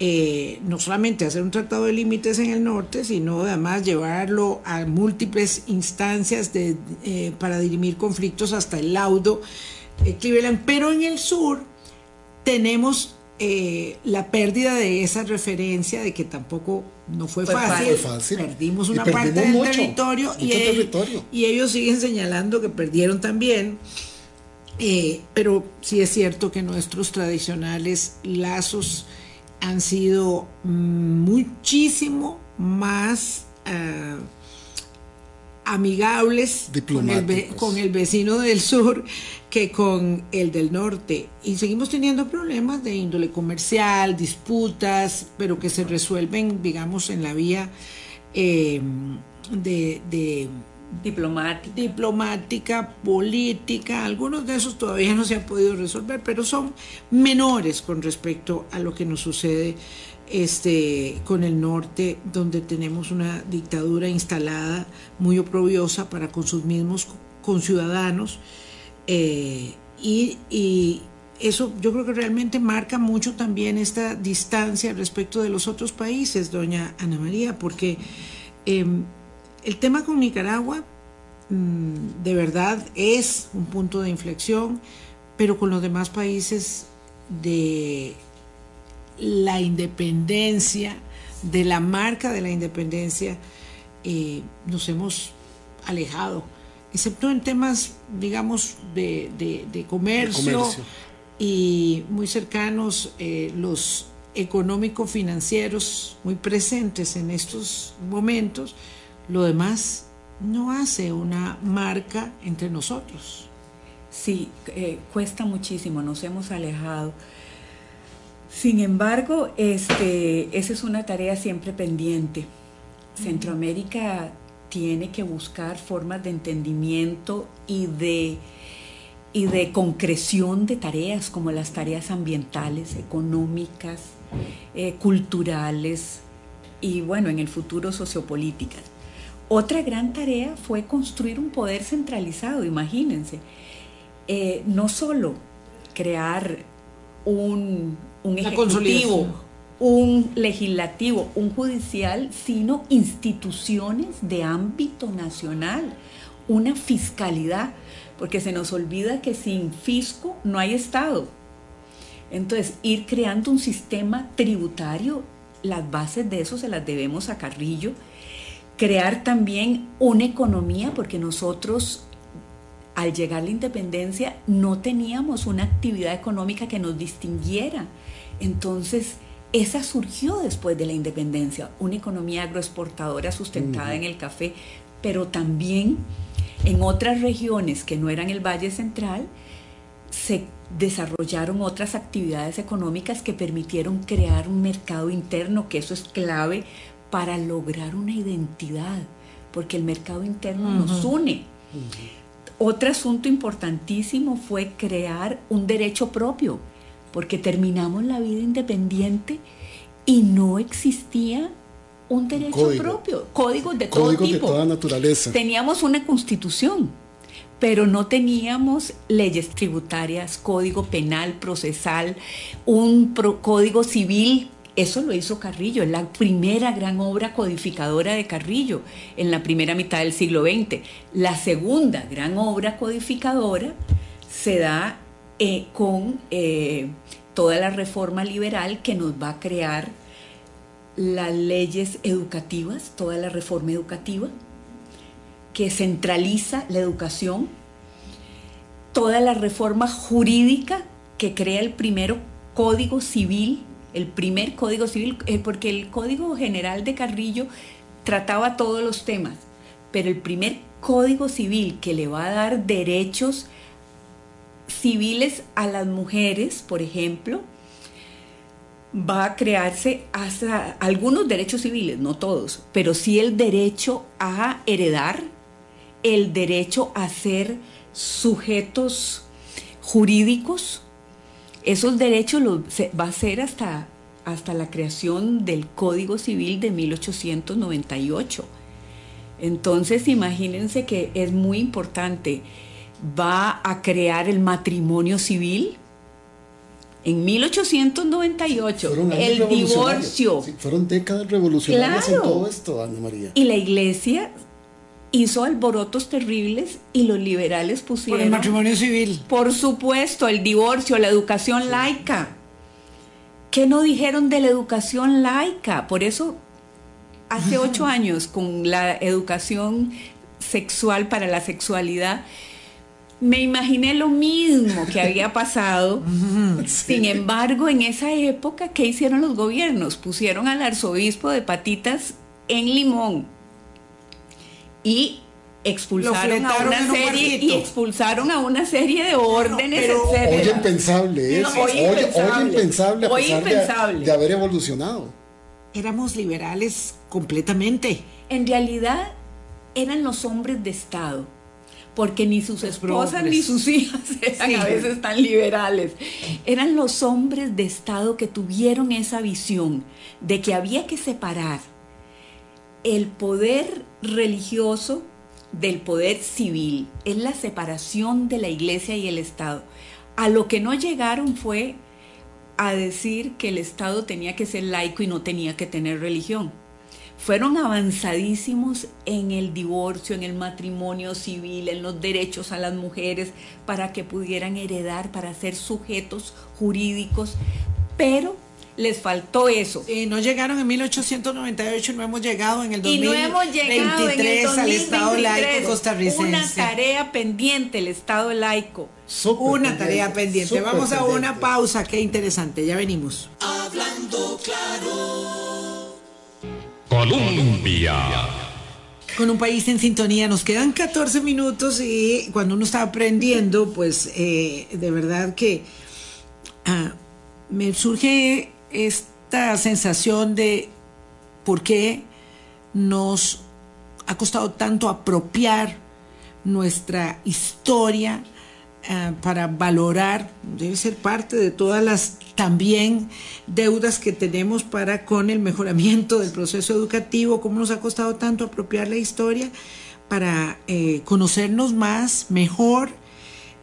Eh, 0.00 0.60
no 0.62 0.78
solamente 0.78 1.26
hacer 1.26 1.42
un 1.42 1.50
tratado 1.50 1.86
de 1.86 1.92
límites 1.92 2.38
en 2.38 2.50
el 2.50 2.62
norte, 2.62 3.04
sino 3.04 3.42
además 3.42 3.84
llevarlo 3.84 4.60
a 4.64 4.86
múltiples 4.86 5.64
instancias 5.66 6.52
de, 6.52 6.76
para 7.40 7.58
dirimir 7.58 7.96
conflictos 7.96 8.52
hasta 8.52 8.78
el 8.78 8.92
laudo 8.92 9.42
Cleveland. 10.20 10.62
Pero 10.64 10.92
en 10.92 11.02
el 11.02 11.18
sur 11.18 11.64
tenemos 12.44 13.17
eh, 13.38 13.98
la 14.04 14.30
pérdida 14.30 14.74
de 14.74 15.04
esa 15.04 15.22
referencia 15.22 16.02
de 16.02 16.12
que 16.12 16.24
tampoco 16.24 16.84
no 17.06 17.28
fue, 17.28 17.46
fácil. 17.46 17.96
Perdimos 18.36 18.88
una 18.88 19.04
parte 19.04 19.32
del 19.32 19.62
territorio, 19.62 20.34
y 20.40 20.52
y 21.30 21.44
ellos 21.44 21.70
siguen 21.70 22.00
señalando 22.00 22.60
que 22.60 22.68
perdieron 22.68 23.20
también. 23.20 23.78
Eh, 24.80 25.22
pero 25.34 25.64
sí 25.80 26.00
es 26.00 26.10
cierto 26.10 26.52
que 26.52 26.62
nuestros 26.62 27.10
tradicionales 27.10 28.16
lazos 28.22 29.06
han 29.60 29.80
sido 29.80 30.46
muchísimo 30.62 32.38
más 32.58 33.46
eh, 33.66 34.16
amigables 35.68 36.70
con 36.92 37.10
el, 37.10 37.46
con 37.56 37.76
el, 37.76 37.90
vecino 37.90 38.38
del 38.38 38.60
sur 38.60 39.04
que 39.50 39.70
con 39.70 40.24
el 40.32 40.50
del 40.50 40.72
norte. 40.72 41.28
Y 41.44 41.56
seguimos 41.56 41.90
teniendo 41.90 42.28
problemas 42.28 42.82
de 42.82 42.94
índole 42.94 43.30
comercial, 43.30 44.16
disputas, 44.16 45.28
pero 45.36 45.58
que 45.58 45.70
se 45.70 45.84
resuelven, 45.84 46.62
digamos, 46.62 47.10
en 47.10 47.22
la 47.22 47.34
vía 47.34 47.70
eh, 48.34 48.80
de, 49.50 50.48
diplomática. 51.02 51.74
diplomática, 51.74 52.94
política. 53.04 54.04
Algunos 54.04 54.46
de 54.46 54.56
esos 54.56 54.78
todavía 54.78 55.14
no 55.14 55.24
se 55.24 55.36
han 55.36 55.46
podido 55.46 55.76
resolver, 55.76 56.22
pero 56.22 56.44
son 56.44 56.72
menores 57.10 57.82
con 57.82 58.02
respecto 58.02 58.66
a 58.70 58.78
lo 58.78 58.94
que 58.94 59.04
nos 59.04 59.20
sucede 59.20 59.76
este, 60.30 61.20
con 61.24 61.44
el 61.44 61.60
norte, 61.60 62.18
donde 62.32 62.60
tenemos 62.60 63.10
una 63.10 63.42
dictadura 63.42 64.08
instalada 64.08 64.86
muy 65.18 65.38
oprobiosa 65.38 66.10
para 66.10 66.28
con 66.28 66.46
sus 66.46 66.64
mismos 66.64 67.08
conciudadanos. 67.42 68.38
Eh, 69.06 69.74
y, 70.02 71.02
eso 71.40 71.72
yo 71.80 71.92
creo 71.92 72.04
que 72.04 72.14
realmente 72.14 72.58
marca 72.58 72.98
mucho 72.98 73.34
también 73.34 73.78
esta 73.78 74.16
distancia 74.16 74.92
respecto 74.92 75.40
de 75.40 75.48
los 75.48 75.68
otros 75.68 75.92
países, 75.92 76.50
doña 76.50 76.96
Ana 76.98 77.16
María, 77.16 77.60
porque 77.60 77.96
em, 78.66 79.04
el 79.62 79.76
tema 79.76 80.04
con 80.04 80.18
Nicaragua 80.18 80.82
mm, 81.48 82.24
de 82.24 82.34
verdad 82.34 82.84
es 82.96 83.50
un 83.54 83.66
punto 83.66 84.02
de 84.02 84.10
inflexión, 84.10 84.80
pero 85.36 85.60
con 85.60 85.70
los 85.70 85.80
demás 85.80 86.10
países 86.10 86.86
de 87.42 88.16
la 89.20 89.60
independencia, 89.60 90.96
de 91.42 91.64
la 91.64 91.80
marca 91.80 92.32
de 92.32 92.40
la 92.40 92.50
independencia, 92.50 93.36
eh, 94.04 94.42
nos 94.66 94.88
hemos 94.88 95.30
alejado, 95.86 96.44
excepto 96.92 97.30
en 97.30 97.40
temas, 97.40 97.94
digamos, 98.18 98.76
de, 98.94 99.86
comercio, 99.88 100.68
y 101.38 102.04
muy 102.10 102.26
cercanos 102.26 103.12
eh, 103.18 103.52
los 103.56 104.06
económico-financieros 104.34 106.16
muy 106.24 106.34
presentes 106.34 107.16
en 107.16 107.30
estos 107.30 107.94
momentos, 108.08 108.74
lo 109.28 109.42
demás 109.42 110.06
no 110.40 110.70
hace 110.70 111.12
una 111.12 111.58
marca 111.62 112.32
entre 112.44 112.70
nosotros. 112.70 113.46
Sí, 114.10 114.48
eh, 114.68 114.98
cuesta 115.12 115.44
muchísimo, 115.44 116.02
nos 116.02 116.22
hemos 116.24 116.50
alejado. 116.50 117.12
Sin 118.48 118.80
embargo, 118.80 119.50
este, 119.56 120.56
esa 120.56 120.72
es 120.72 120.82
una 120.82 121.04
tarea 121.04 121.36
siempre 121.36 121.72
pendiente. 121.72 122.46
Centroamérica 123.14 124.32
tiene 124.68 125.10
que 125.10 125.22
buscar 125.22 125.76
formas 125.76 126.22
de 126.22 126.30
entendimiento 126.30 127.46
y 127.66 127.86
de, 127.86 128.38
y 129.32 129.46
de 129.46 129.72
concreción 129.72 130.66
de 130.66 130.76
tareas 130.76 131.30
como 131.30 131.52
las 131.52 131.72
tareas 131.72 132.10
ambientales, 132.10 132.96
económicas, 132.96 134.02
eh, 134.74 134.94
culturales 134.94 136.20
y 136.80 137.00
bueno, 137.00 137.28
en 137.28 137.38
el 137.38 137.48
futuro 137.48 137.92
sociopolíticas. 137.92 138.82
Otra 139.48 139.82
gran 139.82 140.12
tarea 140.12 140.56
fue 140.56 140.84
construir 140.84 141.38
un 141.38 141.50
poder 141.50 141.82
centralizado, 141.82 142.64
imagínense. 142.64 143.40
Eh, 144.26 144.62
no 144.66 144.88
solo 144.88 145.34
crear 145.94 146.58
un, 147.24 147.96
un 148.28 148.38
ejecutivo, 148.38 149.26
un 149.80 150.30
legislativo, 150.34 151.30
un 151.34 151.54
judicial, 151.54 152.30
sino 152.32 152.84
instituciones 152.88 154.08
de 154.22 154.42
ámbito 154.42 155.10
nacional, 155.10 155.94
una 156.48 156.74
fiscalidad, 156.74 157.70
porque 158.18 158.40
se 158.40 158.52
nos 158.52 158.72
olvida 158.72 159.22
que 159.22 159.34
sin 159.34 159.72
fisco 159.72 160.36
no 160.44 160.58
hay 160.58 160.74
Estado. 160.74 161.26
Entonces, 162.30 162.74
ir 162.82 163.06
creando 163.06 163.50
un 163.50 163.58
sistema 163.58 164.28
tributario, 164.34 165.22
las 165.62 165.90
bases 165.90 166.28
de 166.28 166.40
eso 166.40 166.58
se 166.58 166.68
las 166.68 166.84
debemos 166.84 167.28
a 167.28 167.38
Carrillo, 167.38 167.92
crear 168.76 169.24
también 169.24 169.88
una 169.98 170.24
economía, 170.24 170.92
porque 170.94 171.18
nosotros 171.18 172.04
al 172.94 173.12
llegar 173.12 173.44
la 173.44 173.50
independencia 173.50 174.36
no 174.48 174.78
teníamos 174.78 175.46
una 175.46 175.62
actividad 175.62 176.12
económica 176.14 176.66
que 176.66 176.80
nos 176.80 176.98
distinguiera. 176.98 177.86
Entonces, 178.40 179.16
esa 179.52 179.82
surgió 179.82 180.38
después 180.38 180.76
de 180.76 180.86
la 180.86 180.92
independencia, 180.92 181.70
una 181.78 181.96
economía 181.96 182.42
agroexportadora 182.42 183.32
sustentada 183.32 183.94
en 183.94 184.04
el 184.04 184.16
café, 184.16 184.54
pero 185.02 185.28
también 185.28 185.98
en 186.64 186.82
otras 186.82 187.22
regiones 187.22 187.84
que 187.84 187.96
no 187.96 188.10
eran 188.10 188.30
el 188.30 188.40
Valle 188.40 188.70
Central, 188.70 189.26
se 190.10 190.44
desarrollaron 190.78 191.62
otras 191.62 191.94
actividades 191.94 192.58
económicas 192.58 193.22
que 193.22 193.32
permitieron 193.32 194.02
crear 194.02 194.48
un 194.48 194.60
mercado 194.60 195.10
interno, 195.10 195.68
que 195.68 195.78
eso 195.78 195.94
es 195.94 196.02
clave 196.02 196.64
para 197.10 197.38
lograr 197.38 197.94
una 197.94 198.12
identidad, 198.12 198.98
porque 199.52 199.76
el 199.76 199.84
mercado 199.84 200.24
interno 200.24 200.70
nos 200.70 201.04
une. 201.04 201.44
Otro 202.58 202.90
asunto 202.90 203.28
importantísimo 203.28 204.36
fue 204.36 204.72
crear 204.76 205.38
un 205.48 205.66
derecho 205.66 206.10
propio, 206.10 206.58
porque 207.12 207.38
terminamos 207.38 208.04
la 208.04 208.20
vida 208.20 208.40
independiente 208.40 209.38
y 210.06 210.22
no 210.22 210.58
existía 210.58 211.50
un 212.08 212.28
derecho 212.28 212.70
propio, 212.78 213.26
códigos 213.32 213.78
de 213.78 213.86
todo 213.86 214.16
tipo. 214.16 214.24
De 214.24 214.38
toda 214.38 214.64
naturaleza. 214.64 215.32
Teníamos 215.32 215.82
una 215.82 216.06
constitución, 216.06 216.90
pero 217.58 217.86
no 217.86 218.06
teníamos 218.06 218.94
leyes 219.08 219.50
tributarias, 219.50 220.38
código 220.38 220.84
penal, 220.84 221.34
procesal, 221.34 222.16
un 222.64 223.14
código 223.42 223.84
civil. 223.84 224.48
Eso 224.76 225.02
lo 225.02 225.12
hizo 225.12 225.40
Carrillo, 225.40 225.82
es 225.82 225.90
la 225.90 226.08
primera 226.12 226.70
gran 226.70 227.00
obra 227.00 227.34
codificadora 227.34 228.14
de 228.14 228.28
Carrillo 228.28 228.80
en 229.16 229.32
la 229.32 229.42
primera 229.42 229.74
mitad 229.74 229.98
del 229.98 230.12
siglo 230.12 230.42
XX. 230.44 230.82
La 231.12 231.36
segunda 231.36 232.06
gran 232.08 232.38
obra 232.38 232.78
codificadora 232.78 233.74
se 234.30 234.60
da 234.60 235.00
eh, 235.38 235.66
con 235.72 236.18
eh, 236.30 236.88
toda 237.34 237.60
la 237.60 237.70
reforma 237.70 238.24
liberal 238.24 238.82
que 238.82 238.94
nos 238.94 239.12
va 239.12 239.30
a 239.30 239.40
crear 239.40 239.88
las 240.96 241.32
leyes 241.32 242.00
educativas, 242.02 242.92
toda 242.96 243.16
la 243.16 243.28
reforma 243.28 243.70
educativa, 243.70 244.28
que 245.52 245.70
centraliza 245.70 246.64
la 246.68 246.80
educación, 246.80 247.48
toda 248.92 249.20
la 249.20 249.34
reforma 249.34 249.86
jurídica 249.86 250.82
que 251.18 251.34
crea 251.34 251.60
el 251.60 251.72
primero 251.72 252.18
código 252.54 253.00
civil, 253.00 253.62
el 253.94 254.08
primer 254.08 254.56
código 254.56 254.88
civil, 254.88 255.18
eh, 255.26 255.38
porque 255.38 255.70
el 255.70 255.90
código 255.90 256.36
general 256.36 256.82
de 256.82 256.96
Carrillo 256.96 257.46
trataba 258.02 258.56
todos 258.56 258.82
los 258.82 259.04
temas, 259.04 259.34
pero 259.92 260.08
el 260.08 260.18
primer 260.18 260.58
código 260.80 261.28
civil 261.28 261.78
que 261.80 261.94
le 261.94 262.08
va 262.08 262.26
a 262.26 262.32
dar 262.32 262.66
derechos 262.66 263.46
civiles 264.68 265.42
a 265.54 265.66
las 265.66 265.86
mujeres, 265.86 266.64
por 266.66 266.82
ejemplo, 266.82 267.42
va 268.94 269.24
a 269.24 269.36
crearse 269.36 270.04
hasta 270.12 270.72
algunos 270.80 271.28
derechos 271.28 271.62
civiles, 271.62 271.98
no 271.98 272.16
todos, 272.16 272.62
pero 272.72 272.94
sí 272.94 273.18
el 273.18 273.36
derecho 273.36 274.04
a 274.18 274.62
heredar, 274.66 275.22
el 276.02 276.32
derecho 276.32 276.92
a 276.94 277.08
ser 277.08 277.56
sujetos 277.92 279.24
jurídicos. 279.82 280.82
Esos 281.64 281.98
derechos 281.98 282.40
los 282.40 282.60
va 282.98 283.04
a 283.04 283.12
ser 283.12 283.40
hasta, 283.40 283.88
hasta 284.24 284.54
la 284.54 284.70
creación 284.70 285.44
del 285.44 285.66
Código 285.66 286.18
Civil 286.18 286.60
de 286.60 286.70
1898. 286.70 288.44
Entonces 289.40 290.08
imagínense 290.08 290.86
que 290.86 291.10
es 291.14 291.32
muy 291.32 291.58
importante. 291.58 292.42
Va 293.18 293.60
a 293.62 293.82
crear 293.82 294.28
el 294.28 294.40
matrimonio 294.40 295.18
civil, 295.18 295.76
en 297.04 297.24
1898, 297.24 298.92
el 299.12 299.48
divorcio. 299.48 300.42
fueron 300.58 300.88
décadas 300.88 301.30
revolucionarias 301.30 302.08
en 302.08 302.16
todo 302.16 302.46
esto, 302.46 302.82
Ana 302.82 303.00
María. 303.00 303.30
Y 303.34 303.44
la 303.44 303.54
iglesia 303.54 304.30
hizo 305.12 305.44
alborotos 305.44 306.08
terribles 306.08 306.78
y 306.92 307.04
los 307.04 307.18
liberales 307.18 307.80
pusieron... 307.82 308.18
Por 308.18 308.24
el 308.24 308.30
matrimonio 308.30 308.76
civil. 308.76 309.20
Por 309.28 309.52
supuesto, 309.54 310.28
el 310.28 310.42
divorcio, 310.42 310.98
la 310.98 311.08
educación 311.08 311.70
laica. 311.70 312.28
¿Qué 313.50 313.66
no 313.66 313.80
dijeron 313.82 314.28
de 314.28 314.40
la 314.40 314.48
educación 314.48 315.22
laica? 315.22 315.86
Por 315.86 316.02
eso, 316.02 316.36
hace 317.28 317.58
ocho 317.58 317.86
años, 317.86 318.26
con 318.26 318.68
la 318.68 318.96
educación 318.96 319.92
sexual 320.40 321.08
para 321.08 321.26
la 321.26 321.40
sexualidad, 321.40 322.24
me 323.20 323.40
imaginé 323.40 323.94
lo 323.94 324.08
mismo 324.08 324.86
que 324.86 325.00
había 325.00 325.32
pasado. 325.32 326.02
Sin 326.66 327.04
embargo, 327.04 327.68
en 327.68 327.82
esa 327.82 328.12
época, 328.12 328.68
¿qué 328.68 328.86
hicieron 328.86 329.20
los 329.20 329.34
gobiernos? 329.34 329.96
Pusieron 329.96 330.48
al 330.48 330.62
arzobispo 330.62 331.30
de 331.30 331.42
Patitas 331.42 332.14
en 332.48 332.66
Limón 332.66 333.26
y 334.82 335.20
expulsaron 335.64 336.46
a 336.46 336.56
una 336.56 336.90
serie 336.90 337.36
y 337.38 337.52
expulsaron 337.52 338.30
a 338.30 338.38
una 338.38 338.64
serie 338.64 339.04
de 339.04 339.16
órdenes 339.16 339.90
hoy 339.90 340.48
impensable 340.48 341.40
eso. 341.40 341.60
hoy, 341.60 341.70
impensable, 342.40 343.06
a 343.06 343.10
pesar 343.42 343.94
De, 343.94 344.04
de, 344.04 344.12
haber 344.12 344.30
evolucionado. 344.30 345.12
Éramos 345.74 346.16
liberales 346.16 346.94
completamente. 347.08 348.02
En 348.30 348.46
realidad 348.46 349.12
eran 349.74 350.04
los 350.04 350.24
hombres 350.24 350.62
de 350.62 350.70
estado 350.70 351.26
porque 351.98 352.26
ni 352.26 352.42
sus 352.42 352.62
esposas 352.62 353.24
ni 353.24 353.42
sus 353.42 353.66
hijas 353.66 354.00
eran 354.22 354.54
a 354.54 354.64
veces 354.66 355.00
tan 355.00 355.20
liberales. 355.20 355.94
Eran 356.46 356.76
los 356.76 357.02
hombres 357.02 357.56
de 357.56 357.64
Estado 357.64 358.16
que 358.16 358.28
tuvieron 358.28 358.92
esa 358.92 359.20
visión 359.20 359.82
de 360.20 360.40
que 360.40 360.54
había 360.54 360.86
que 360.86 360.96
separar 360.96 361.58
el 362.84 363.06
poder 363.06 363.84
religioso 364.00 365.02
del 365.50 365.80
poder 365.80 366.18
civil. 366.18 366.86
Es 367.04 367.16
la 367.16 367.32
separación 367.32 368.28
de 368.28 368.38
la 368.38 368.48
iglesia 368.48 368.96
y 368.96 369.08
el 369.08 369.18
Estado. 369.18 369.64
A 370.14 370.28
lo 370.28 370.46
que 370.46 370.60
no 370.60 370.74
llegaron 370.74 371.36
fue 371.36 371.74
a 372.58 372.74
decir 372.74 373.32
que 373.38 373.48
el 373.48 373.58
Estado 373.58 374.04
tenía 374.04 374.36
que 374.36 374.46
ser 374.46 374.62
laico 374.62 375.02
y 375.02 375.08
no 375.08 375.22
tenía 375.22 375.56
que 375.56 375.66
tener 375.66 375.98
religión 375.98 376.52
fueron 377.18 377.56
avanzadísimos 377.56 378.86
en 379.04 379.32
el 379.32 379.52
divorcio, 379.52 380.14
en 380.14 380.22
el 380.22 380.34
matrimonio 380.34 381.14
civil, 381.14 381.68
en 381.68 381.82
los 381.82 382.00
derechos 382.00 382.52
a 382.52 382.58
las 382.58 382.74
mujeres 382.74 383.32
para 383.66 383.92
que 383.92 384.04
pudieran 384.04 384.56
heredar, 384.56 385.10
para 385.10 385.34
ser 385.34 385.54
sujetos 385.54 386.32
jurídicos, 386.58 387.34
pero 387.96 388.36
les 388.78 388.98
faltó 388.98 389.48
eso. 389.48 389.84
Y 389.88 390.06
no 390.06 390.20
llegaron 390.20 390.58
en 390.58 390.66
1898, 390.66 391.92
no 391.94 392.02
hemos 392.04 392.20
llegado 392.22 392.62
en 392.62 392.74
el 392.74 392.82
2023 392.82 392.94
y 392.94 393.00
no 393.00 393.12
hemos 393.12 393.52
llegado 393.52 394.10
en 394.10 394.20
el 394.20 394.46
al 394.46 394.70
Estado 394.70 395.16
laico 395.18 395.68
costarricense. 395.68 396.22
Una 396.22 396.48
tarea 396.54 397.12
pendiente, 397.12 397.78
el 397.78 397.88
Estado 397.88 398.32
laico. 398.32 398.88
una 399.40 399.76
tarea 399.76 400.12
pendiente. 400.12 400.60
Vamos 400.60 400.92
a 400.92 401.04
una 401.04 401.40
pausa, 401.40 401.82
qué 401.84 402.00
interesante, 402.00 402.64
ya 402.64 402.76
venimos. 402.76 403.28
Hablando 403.40 404.40
claro. 404.42 404.97
Colombia. 407.08 407.94
Con 409.16 409.30
un 409.30 409.38
país 409.38 409.66
en 409.68 409.78
sintonía, 409.78 410.28
nos 410.28 410.44
quedan 410.44 410.72
14 410.72 411.20
minutos 411.22 411.80
y 411.80 412.28
cuando 412.32 412.54
uno 412.54 412.64
está 412.64 412.82
aprendiendo, 412.82 413.72
pues 413.72 414.12
eh, 414.14 414.68
de 414.70 414.90
verdad 414.90 415.34
que 415.34 415.64
ah, 416.66 416.92
me 417.50 417.72
surge 417.74 418.52
esta 418.70 419.56
sensación 419.56 420.34
de 420.34 420.68
por 421.44 421.62
qué 421.62 422.02
nos 422.74 423.40
ha 424.06 424.16
costado 424.16 424.52
tanto 424.52 424.88
apropiar 424.88 425.76
nuestra 426.44 427.20
historia, 427.24 428.22
eh, 428.90 429.12
para 429.20 429.48
valorar, 429.48 430.30
debe 430.56 430.74
ser 430.74 430.96
parte 430.96 431.36
de 431.36 431.50
todas 431.50 431.84
las 431.84 432.18
también 432.34 433.10
deudas 433.46 433.98
que 433.98 434.12
tenemos 434.12 434.62
para 434.62 435.04
con 435.04 435.28
el 435.28 435.40
mejoramiento 435.40 436.20
del 436.20 436.30
proceso 436.30 436.72
educativo, 436.72 437.42
cómo 437.42 437.58
nos 437.58 437.70
ha 437.70 437.80
costado 437.80 438.16
tanto 438.16 438.44
apropiar 438.44 438.88
la 438.88 438.96
historia 438.96 439.50
para 440.08 440.58
eh, 440.68 441.02
conocernos 441.04 441.74
más, 441.74 442.30
mejor, 442.30 442.88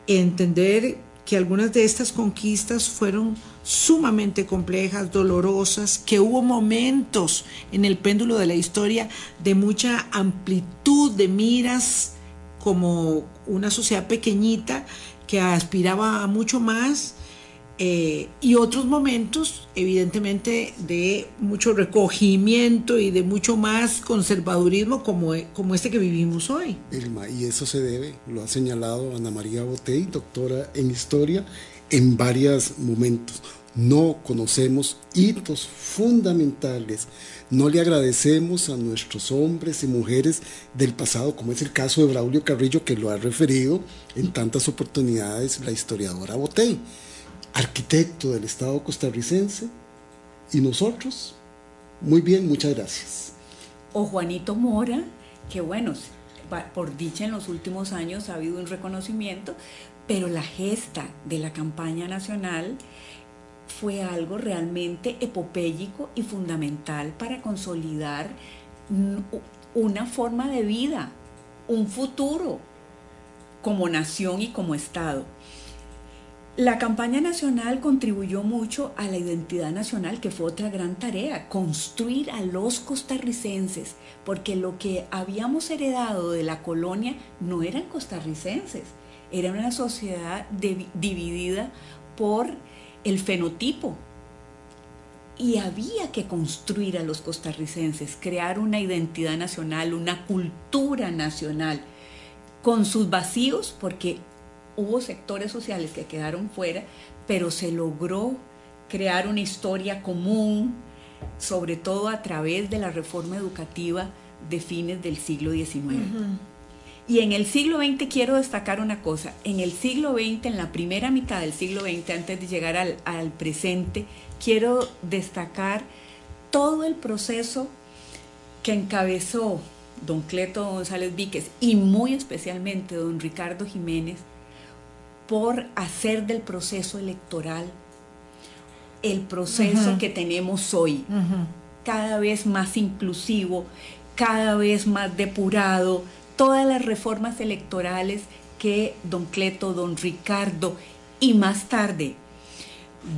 entender 0.05 0.99
que 1.25 1.37
algunas 1.37 1.73
de 1.73 1.85
estas 1.85 2.11
conquistas 2.11 2.87
fueron 2.87 3.35
sumamente 3.63 4.45
complejas, 4.45 5.11
dolorosas, 5.11 5.97
que 5.97 6.19
hubo 6.19 6.43
momentos 6.43 7.45
en 7.71 7.83
el 7.83 7.97
péndulo 7.97 8.37
de 8.37 8.45
la 8.45 8.53
historia 8.53 9.09
de 9.43 9.55
mucha 9.55 10.07
amplitud 10.11 11.13
de 11.13 11.27
miras 11.27 12.11
como 12.59 13.23
una 13.47 13.69
sociedad 13.69 14.07
pequeñita 14.07 14.85
que 15.27 15.39
aspiraba 15.39 16.23
a 16.23 16.27
mucho 16.27 16.59
más 16.59 17.15
eh, 17.77 18.29
y 18.39 18.55
otros 18.55 18.85
momentos, 18.85 19.67
evidentemente, 19.75 20.73
de 20.87 21.27
mucho 21.39 21.73
recogimiento 21.73 22.97
y 22.97 23.11
de 23.11 23.21
mucho 23.21 23.57
más 23.57 23.99
conservadurismo 23.99 25.03
como, 25.03 25.33
como 25.53 25.75
este 25.75 25.91
que 25.91 25.97
vivimos 25.97 26.49
hoy. 26.49 26.77
y 27.37 27.43
eso 27.43 27.65
se 27.65 27.81
debe, 27.81 28.15
lo 28.27 28.43
ha 28.43 28.47
señalado 28.47 29.13
Ana 29.15 29.29
María 29.29 29.63
Botey, 29.63 30.03
doctora 30.03 30.71
en 30.73 30.89
historia, 30.89 31.45
en 31.89 32.15
varios 32.15 32.79
momentos. 32.79 33.41
No 33.75 34.17
conocemos 34.23 34.97
hitos 35.13 35.67
fundamentales 35.67 37.07
no 37.51 37.69
le 37.69 37.79
agradecemos 37.79 38.69
a 38.69 38.75
nuestros 38.75 39.31
hombres 39.31 39.83
y 39.83 39.87
mujeres 39.87 40.41
del 40.73 40.95
pasado, 40.95 41.35
como 41.35 41.51
es 41.51 41.61
el 41.61 41.71
caso 41.71 42.01
de 42.01 42.11
Braulio 42.11 42.43
Carrillo, 42.43 42.83
que 42.83 42.97
lo 42.97 43.11
ha 43.11 43.17
referido 43.17 43.81
en 44.15 44.33
tantas 44.33 44.67
oportunidades 44.67 45.63
la 45.63 45.69
historiadora 45.69 46.33
Botey, 46.33 46.79
arquitecto 47.53 48.31
del 48.31 48.45
Estado 48.45 48.83
costarricense, 48.83 49.67
y 50.51 50.59
nosotros. 50.59 51.35
Muy 52.01 52.21
bien, 52.21 52.47
muchas 52.47 52.73
gracias. 52.73 53.33
O 53.93 54.05
Juanito 54.05 54.55
Mora, 54.55 55.03
que 55.51 55.61
bueno, 55.61 55.93
por 56.73 56.97
dicha 56.97 57.25
en 57.25 57.31
los 57.31 57.47
últimos 57.47 57.93
años 57.93 58.29
ha 58.29 58.35
habido 58.35 58.57
un 58.57 58.65
reconocimiento, 58.65 59.55
pero 60.07 60.27
la 60.27 60.43
gesta 60.43 61.07
de 61.25 61.37
la 61.37 61.53
campaña 61.53 62.07
nacional 62.07 62.75
fue 63.79 64.03
algo 64.03 64.37
realmente 64.37 65.17
epopélico 65.19 66.09
y 66.15 66.21
fundamental 66.21 67.13
para 67.17 67.41
consolidar 67.41 68.29
una 69.73 70.05
forma 70.05 70.47
de 70.47 70.61
vida, 70.61 71.11
un 71.67 71.87
futuro, 71.87 72.59
como 73.61 73.89
nación 73.89 74.41
y 74.41 74.49
como 74.49 74.75
Estado. 74.75 75.25
La 76.55 76.77
campaña 76.77 77.19
nacional 77.19 77.81
contribuyó 77.81 78.41
mucho 78.41 78.93
a 78.95 79.07
la 79.07 79.17
identidad 79.17 79.71
nacional, 79.71 80.21
que 80.21 80.31
fue 80.31 80.45
otra 80.45 80.69
gran 80.69 80.95
tarea, 80.95 81.49
construir 81.49 82.31
a 82.31 82.39
los 82.41 82.79
costarricenses, 82.79 83.95
porque 84.23 84.55
lo 84.55 84.77
que 84.77 85.05
habíamos 85.11 85.69
heredado 85.69 86.31
de 86.31 86.43
la 86.43 86.63
colonia 86.63 87.15
no 87.41 87.61
eran 87.61 87.83
costarricenses, 87.83 88.83
era 89.33 89.51
una 89.51 89.73
sociedad 89.73 90.47
dividida 90.51 91.71
por 92.15 92.47
el 93.05 93.19
fenotipo. 93.19 93.95
Y 95.37 95.57
había 95.57 96.11
que 96.11 96.25
construir 96.25 96.97
a 96.97 97.03
los 97.03 97.21
costarricenses, 97.21 98.17
crear 98.19 98.59
una 98.59 98.79
identidad 98.79 99.37
nacional, 99.37 99.93
una 99.93 100.25
cultura 100.25 101.11
nacional, 101.11 101.81
con 102.63 102.85
sus 102.85 103.09
vacíos, 103.09 103.75
porque 103.79 104.17
hubo 104.75 105.01
sectores 105.01 105.51
sociales 105.51 105.91
que 105.91 106.05
quedaron 106.05 106.49
fuera, 106.49 106.83
pero 107.27 107.51
se 107.51 107.71
logró 107.71 108.33
crear 108.89 109.27
una 109.27 109.41
historia 109.41 110.01
común, 110.01 110.73
sobre 111.37 111.75
todo 111.75 112.07
a 112.07 112.21
través 112.21 112.69
de 112.69 112.79
la 112.79 112.91
reforma 112.91 113.35
educativa 113.35 114.09
de 114.49 114.59
fines 114.59 115.01
del 115.01 115.17
siglo 115.17 115.51
XIX. 115.51 115.95
Y 117.07 117.19
en 117.19 117.33
el 117.33 117.45
siglo 117.45 117.77
XX 117.77 118.07
quiero 118.09 118.35
destacar 118.35 118.79
una 118.79 119.01
cosa, 119.01 119.33
en 119.43 119.59
el 119.59 119.71
siglo 119.71 120.13
XX, 120.13 120.45
en 120.45 120.57
la 120.57 120.71
primera 120.71 121.11
mitad 121.11 121.41
del 121.41 121.53
siglo 121.53 121.81
XX, 121.81 122.09
antes 122.09 122.39
de 122.39 122.47
llegar 122.47 122.77
al, 122.77 122.97
al 123.05 123.29
presente, 123.29 124.05
quiero 124.43 124.87
destacar 125.03 125.83
todo 126.49 126.83
el 126.83 126.95
proceso 126.95 127.67
que 128.63 128.73
encabezó 128.73 129.59
don 130.05 130.21
Cleto 130.21 130.65
González 130.65 131.15
Víquez 131.15 131.51
y 131.59 131.75
muy 131.75 132.13
especialmente 132.13 132.95
don 132.95 133.19
Ricardo 133.19 133.65
Jiménez 133.65 134.17
por 135.27 135.65
hacer 135.75 136.25
del 136.25 136.41
proceso 136.41 136.99
electoral 136.99 137.65
el 139.01 139.21
proceso 139.21 139.97
que 139.99 140.09
tenemos 140.09 140.73
hoy, 140.73 141.05
cada 141.83 142.17
vez 142.19 142.47
más 142.47 142.75
inclusivo, 142.75 143.65
cada 144.15 144.55
vez 144.55 144.87
más 144.87 145.15
depurado, 145.15 146.03
todas 146.35 146.65
las 146.65 146.83
reformas 146.83 147.39
electorales 147.39 148.23
que 148.59 148.95
don 149.03 149.25
Cleto, 149.25 149.73
don 149.73 149.97
Ricardo 149.97 150.75
y 151.19 151.33
más 151.33 151.69
tarde 151.69 152.15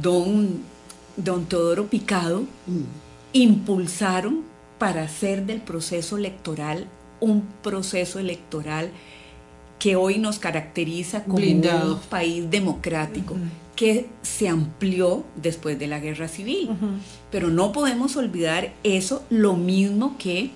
don, 0.02 0.60
don 1.16 1.46
Teodoro 1.46 1.88
Picado 1.88 2.42
mm. 2.42 2.84
impulsaron 3.34 4.44
para 4.78 5.04
hacer 5.04 5.46
del 5.46 5.62
proceso 5.62 6.18
electoral 6.18 6.88
un 7.20 7.42
proceso 7.64 8.20
electoral 8.20 8.92
que 9.80 9.96
hoy 9.96 10.18
nos 10.18 10.40
caracteriza 10.40 11.24
como 11.24 11.46
un 11.46 12.00
país 12.10 12.50
democrático, 12.50 13.36
que 13.76 14.08
se 14.24 14.48
amplió 14.48 15.24
después 15.36 15.78
de 15.78 15.86
la 15.86 16.00
guerra 16.00 16.28
civil. 16.28 16.70
Pero 17.32 17.50
no 17.50 17.72
podemos 17.72 18.16
olvidar 18.16 18.74
eso, 18.84 19.24
lo 19.30 19.54
mismo 19.54 20.16
que 20.18 20.50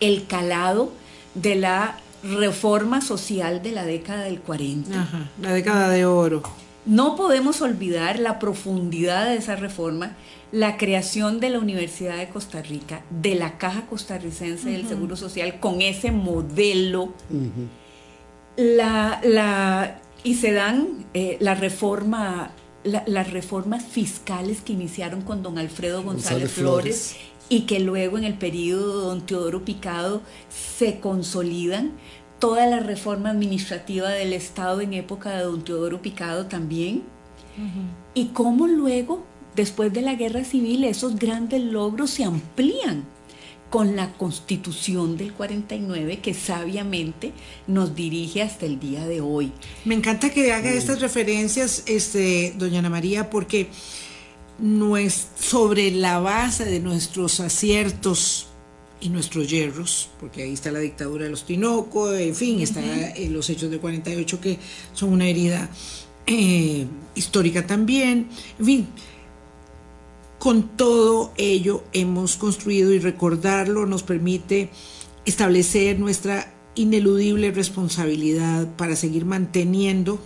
el 0.00 0.26
calado 0.26 0.92
de 1.34 1.54
la 1.56 1.98
reforma 2.22 3.00
social 3.00 3.62
de 3.62 3.72
la 3.72 3.84
década 3.84 4.24
del 4.24 4.40
40. 4.40 5.28
la 5.40 5.52
década 5.52 5.88
de 5.90 6.06
oro. 6.06 6.42
No 6.86 7.16
podemos 7.16 7.62
olvidar 7.62 8.18
la 8.18 8.38
profundidad 8.38 9.26
de 9.26 9.36
esa 9.36 9.56
reforma, 9.56 10.16
la 10.52 10.76
creación 10.76 11.40
de 11.40 11.50
la 11.50 11.58
Universidad 11.58 12.18
de 12.18 12.28
Costa 12.28 12.60
Rica, 12.60 13.02
de 13.08 13.34
la 13.34 13.56
Caja 13.56 13.86
Costarricense 13.86 14.70
del 14.70 14.86
Seguro 14.86 15.16
Social, 15.16 15.60
con 15.60 15.80
ese 15.80 16.10
modelo 16.10 17.14
la, 18.56 19.20
la, 19.24 20.00
y 20.22 20.34
se 20.34 20.52
dan 20.52 21.06
eh, 21.14 21.38
la 21.40 21.54
reforma, 21.54 22.52
las 22.84 23.30
reformas 23.30 23.84
fiscales 23.84 24.60
que 24.60 24.74
iniciaron 24.74 25.22
con 25.22 25.42
don 25.42 25.58
Alfredo 25.58 26.02
González, 26.02 26.52
Flores, 26.52 27.16
y 27.48 27.62
que 27.62 27.80
luego 27.80 28.18
en 28.18 28.24
el 28.24 28.34
periodo 28.34 29.00
de 29.00 29.06
don 29.06 29.26
Teodoro 29.26 29.64
Picado 29.64 30.22
se 30.48 31.00
consolidan. 31.00 31.92
Toda 32.38 32.66
la 32.66 32.80
reforma 32.80 33.30
administrativa 33.30 34.10
del 34.10 34.32
Estado 34.32 34.80
en 34.80 34.92
época 34.92 35.30
de 35.30 35.44
don 35.44 35.64
Teodoro 35.64 36.02
Picado 36.02 36.46
también. 36.46 37.02
Y 38.14 38.26
cómo 38.26 38.66
luego, 38.66 39.24
después 39.54 39.92
de 39.92 40.02
la 40.02 40.14
guerra 40.14 40.44
civil, 40.44 40.84
esos 40.84 41.16
grandes 41.16 41.62
logros 41.62 42.10
se 42.10 42.24
amplían 42.24 43.04
con 43.70 43.96
la 43.96 44.12
constitución 44.12 45.16
del 45.16 45.32
49 45.32 46.20
que 46.20 46.32
sabiamente 46.32 47.32
nos 47.66 47.96
dirige 47.96 48.40
hasta 48.42 48.66
el 48.66 48.78
día 48.78 49.04
de 49.04 49.20
hoy. 49.20 49.50
Me 49.84 49.96
encanta 49.96 50.30
que 50.30 50.52
haga 50.52 50.70
estas 50.70 51.00
referencias, 51.00 51.82
este, 51.86 52.54
doña 52.56 52.78
Ana 52.78 52.90
María, 52.90 53.30
porque 53.30 53.68
sobre 55.36 55.90
la 55.90 56.20
base 56.20 56.64
de 56.64 56.80
nuestros 56.80 57.40
aciertos 57.40 58.46
y 59.00 59.08
nuestros 59.08 59.50
hierros, 59.50 60.08
porque 60.20 60.42
ahí 60.42 60.52
está 60.52 60.70
la 60.70 60.78
dictadura 60.78 61.24
de 61.24 61.30
los 61.30 61.44
Tinoco, 61.44 62.12
en 62.14 62.34
fin, 62.34 62.60
están 62.60 62.84
eh, 62.84 63.28
los 63.30 63.50
hechos 63.50 63.70
del 63.70 63.80
48 63.80 64.40
que 64.40 64.58
son 64.94 65.12
una 65.12 65.26
herida 65.26 65.68
eh, 66.26 66.86
histórica 67.14 67.66
también, 67.66 68.28
en 68.58 68.64
fin, 68.64 68.86
con 70.38 70.76
todo 70.76 71.32
ello 71.36 71.84
hemos 71.92 72.36
construido 72.36 72.92
y 72.92 72.98
recordarlo 72.98 73.86
nos 73.86 74.02
permite 74.02 74.70
establecer 75.24 75.98
nuestra 75.98 76.54
ineludible 76.74 77.50
responsabilidad 77.50 78.68
para 78.76 78.96
seguir 78.96 79.24
manteniendo 79.24 80.18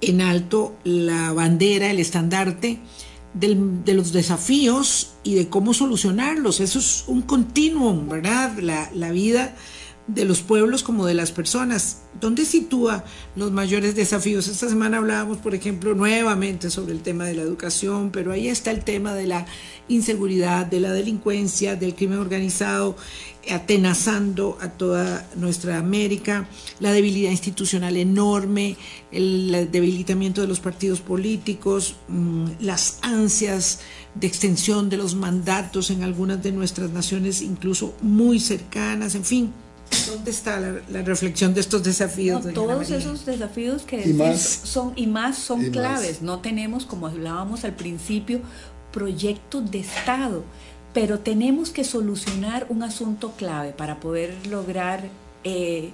en 0.00 0.20
alto 0.20 0.76
la 0.84 1.32
bandera, 1.32 1.90
el 1.90 1.98
estandarte 1.98 2.80
de 3.34 3.94
los 3.94 4.12
desafíos 4.12 5.12
y 5.22 5.34
de 5.34 5.48
cómo 5.48 5.72
solucionarlos. 5.72 6.60
Eso 6.60 6.78
es 6.78 7.04
un 7.06 7.22
continuum, 7.22 8.08
¿verdad? 8.08 8.58
La, 8.58 8.90
la 8.92 9.12
vida 9.12 9.54
de 10.14 10.24
los 10.24 10.40
pueblos 10.42 10.82
como 10.82 11.06
de 11.06 11.14
las 11.14 11.30
personas. 11.30 12.02
¿Dónde 12.20 12.44
sitúa 12.44 13.04
los 13.36 13.52
mayores 13.52 13.94
desafíos? 13.94 14.48
Esta 14.48 14.68
semana 14.68 14.98
hablábamos, 14.98 15.38
por 15.38 15.54
ejemplo, 15.54 15.94
nuevamente 15.94 16.70
sobre 16.70 16.92
el 16.92 17.00
tema 17.00 17.24
de 17.24 17.34
la 17.34 17.42
educación, 17.42 18.10
pero 18.10 18.32
ahí 18.32 18.48
está 18.48 18.72
el 18.72 18.82
tema 18.82 19.14
de 19.14 19.28
la 19.28 19.46
inseguridad, 19.88 20.66
de 20.66 20.80
la 20.80 20.92
delincuencia, 20.92 21.76
del 21.76 21.94
crimen 21.94 22.18
organizado, 22.18 22.96
atenazando 23.50 24.58
a 24.60 24.68
toda 24.68 25.28
nuestra 25.36 25.78
América, 25.78 26.48
la 26.78 26.92
debilidad 26.92 27.30
institucional 27.30 27.96
enorme, 27.96 28.76
el 29.12 29.68
debilitamiento 29.70 30.40
de 30.40 30.46
los 30.46 30.60
partidos 30.60 31.00
políticos, 31.00 31.96
mm, 32.08 32.46
las 32.60 32.98
ansias 33.02 33.80
de 34.14 34.26
extensión 34.26 34.90
de 34.90 34.96
los 34.96 35.14
mandatos 35.14 35.90
en 35.90 36.02
algunas 36.02 36.42
de 36.42 36.52
nuestras 36.52 36.90
naciones, 36.90 37.40
incluso 37.40 37.94
muy 38.02 38.40
cercanas, 38.40 39.14
en 39.14 39.24
fin 39.24 39.52
¿Dónde 40.06 40.30
está 40.30 40.60
la, 40.60 41.02
reflexión 41.02 41.54
de 41.54 41.60
estos 41.60 41.82
desafíos? 41.82 42.44
todos 42.54 42.90
esos 42.90 43.26
desafíos 43.26 43.82
que 43.82 44.14
son 44.38 44.92
y 44.96 45.06
más 45.06 45.38
son 45.38 45.70
claves. 45.70 46.22
No 46.22 46.40
tenemos, 46.40 46.84
como 46.84 47.06
hablábamos 47.06 47.64
al 47.64 47.74
principio, 47.74 48.40
proyectos 48.92 49.70
de 49.70 49.80
Estado, 49.80 50.44
pero 50.92 51.20
tenemos 51.20 51.70
que 51.70 51.84
solucionar 51.84 52.66
un 52.68 52.82
asunto 52.82 53.32
clave 53.36 53.72
para 53.72 54.00
poder 54.00 54.34
lograr 54.48 55.04
eh, 55.44 55.90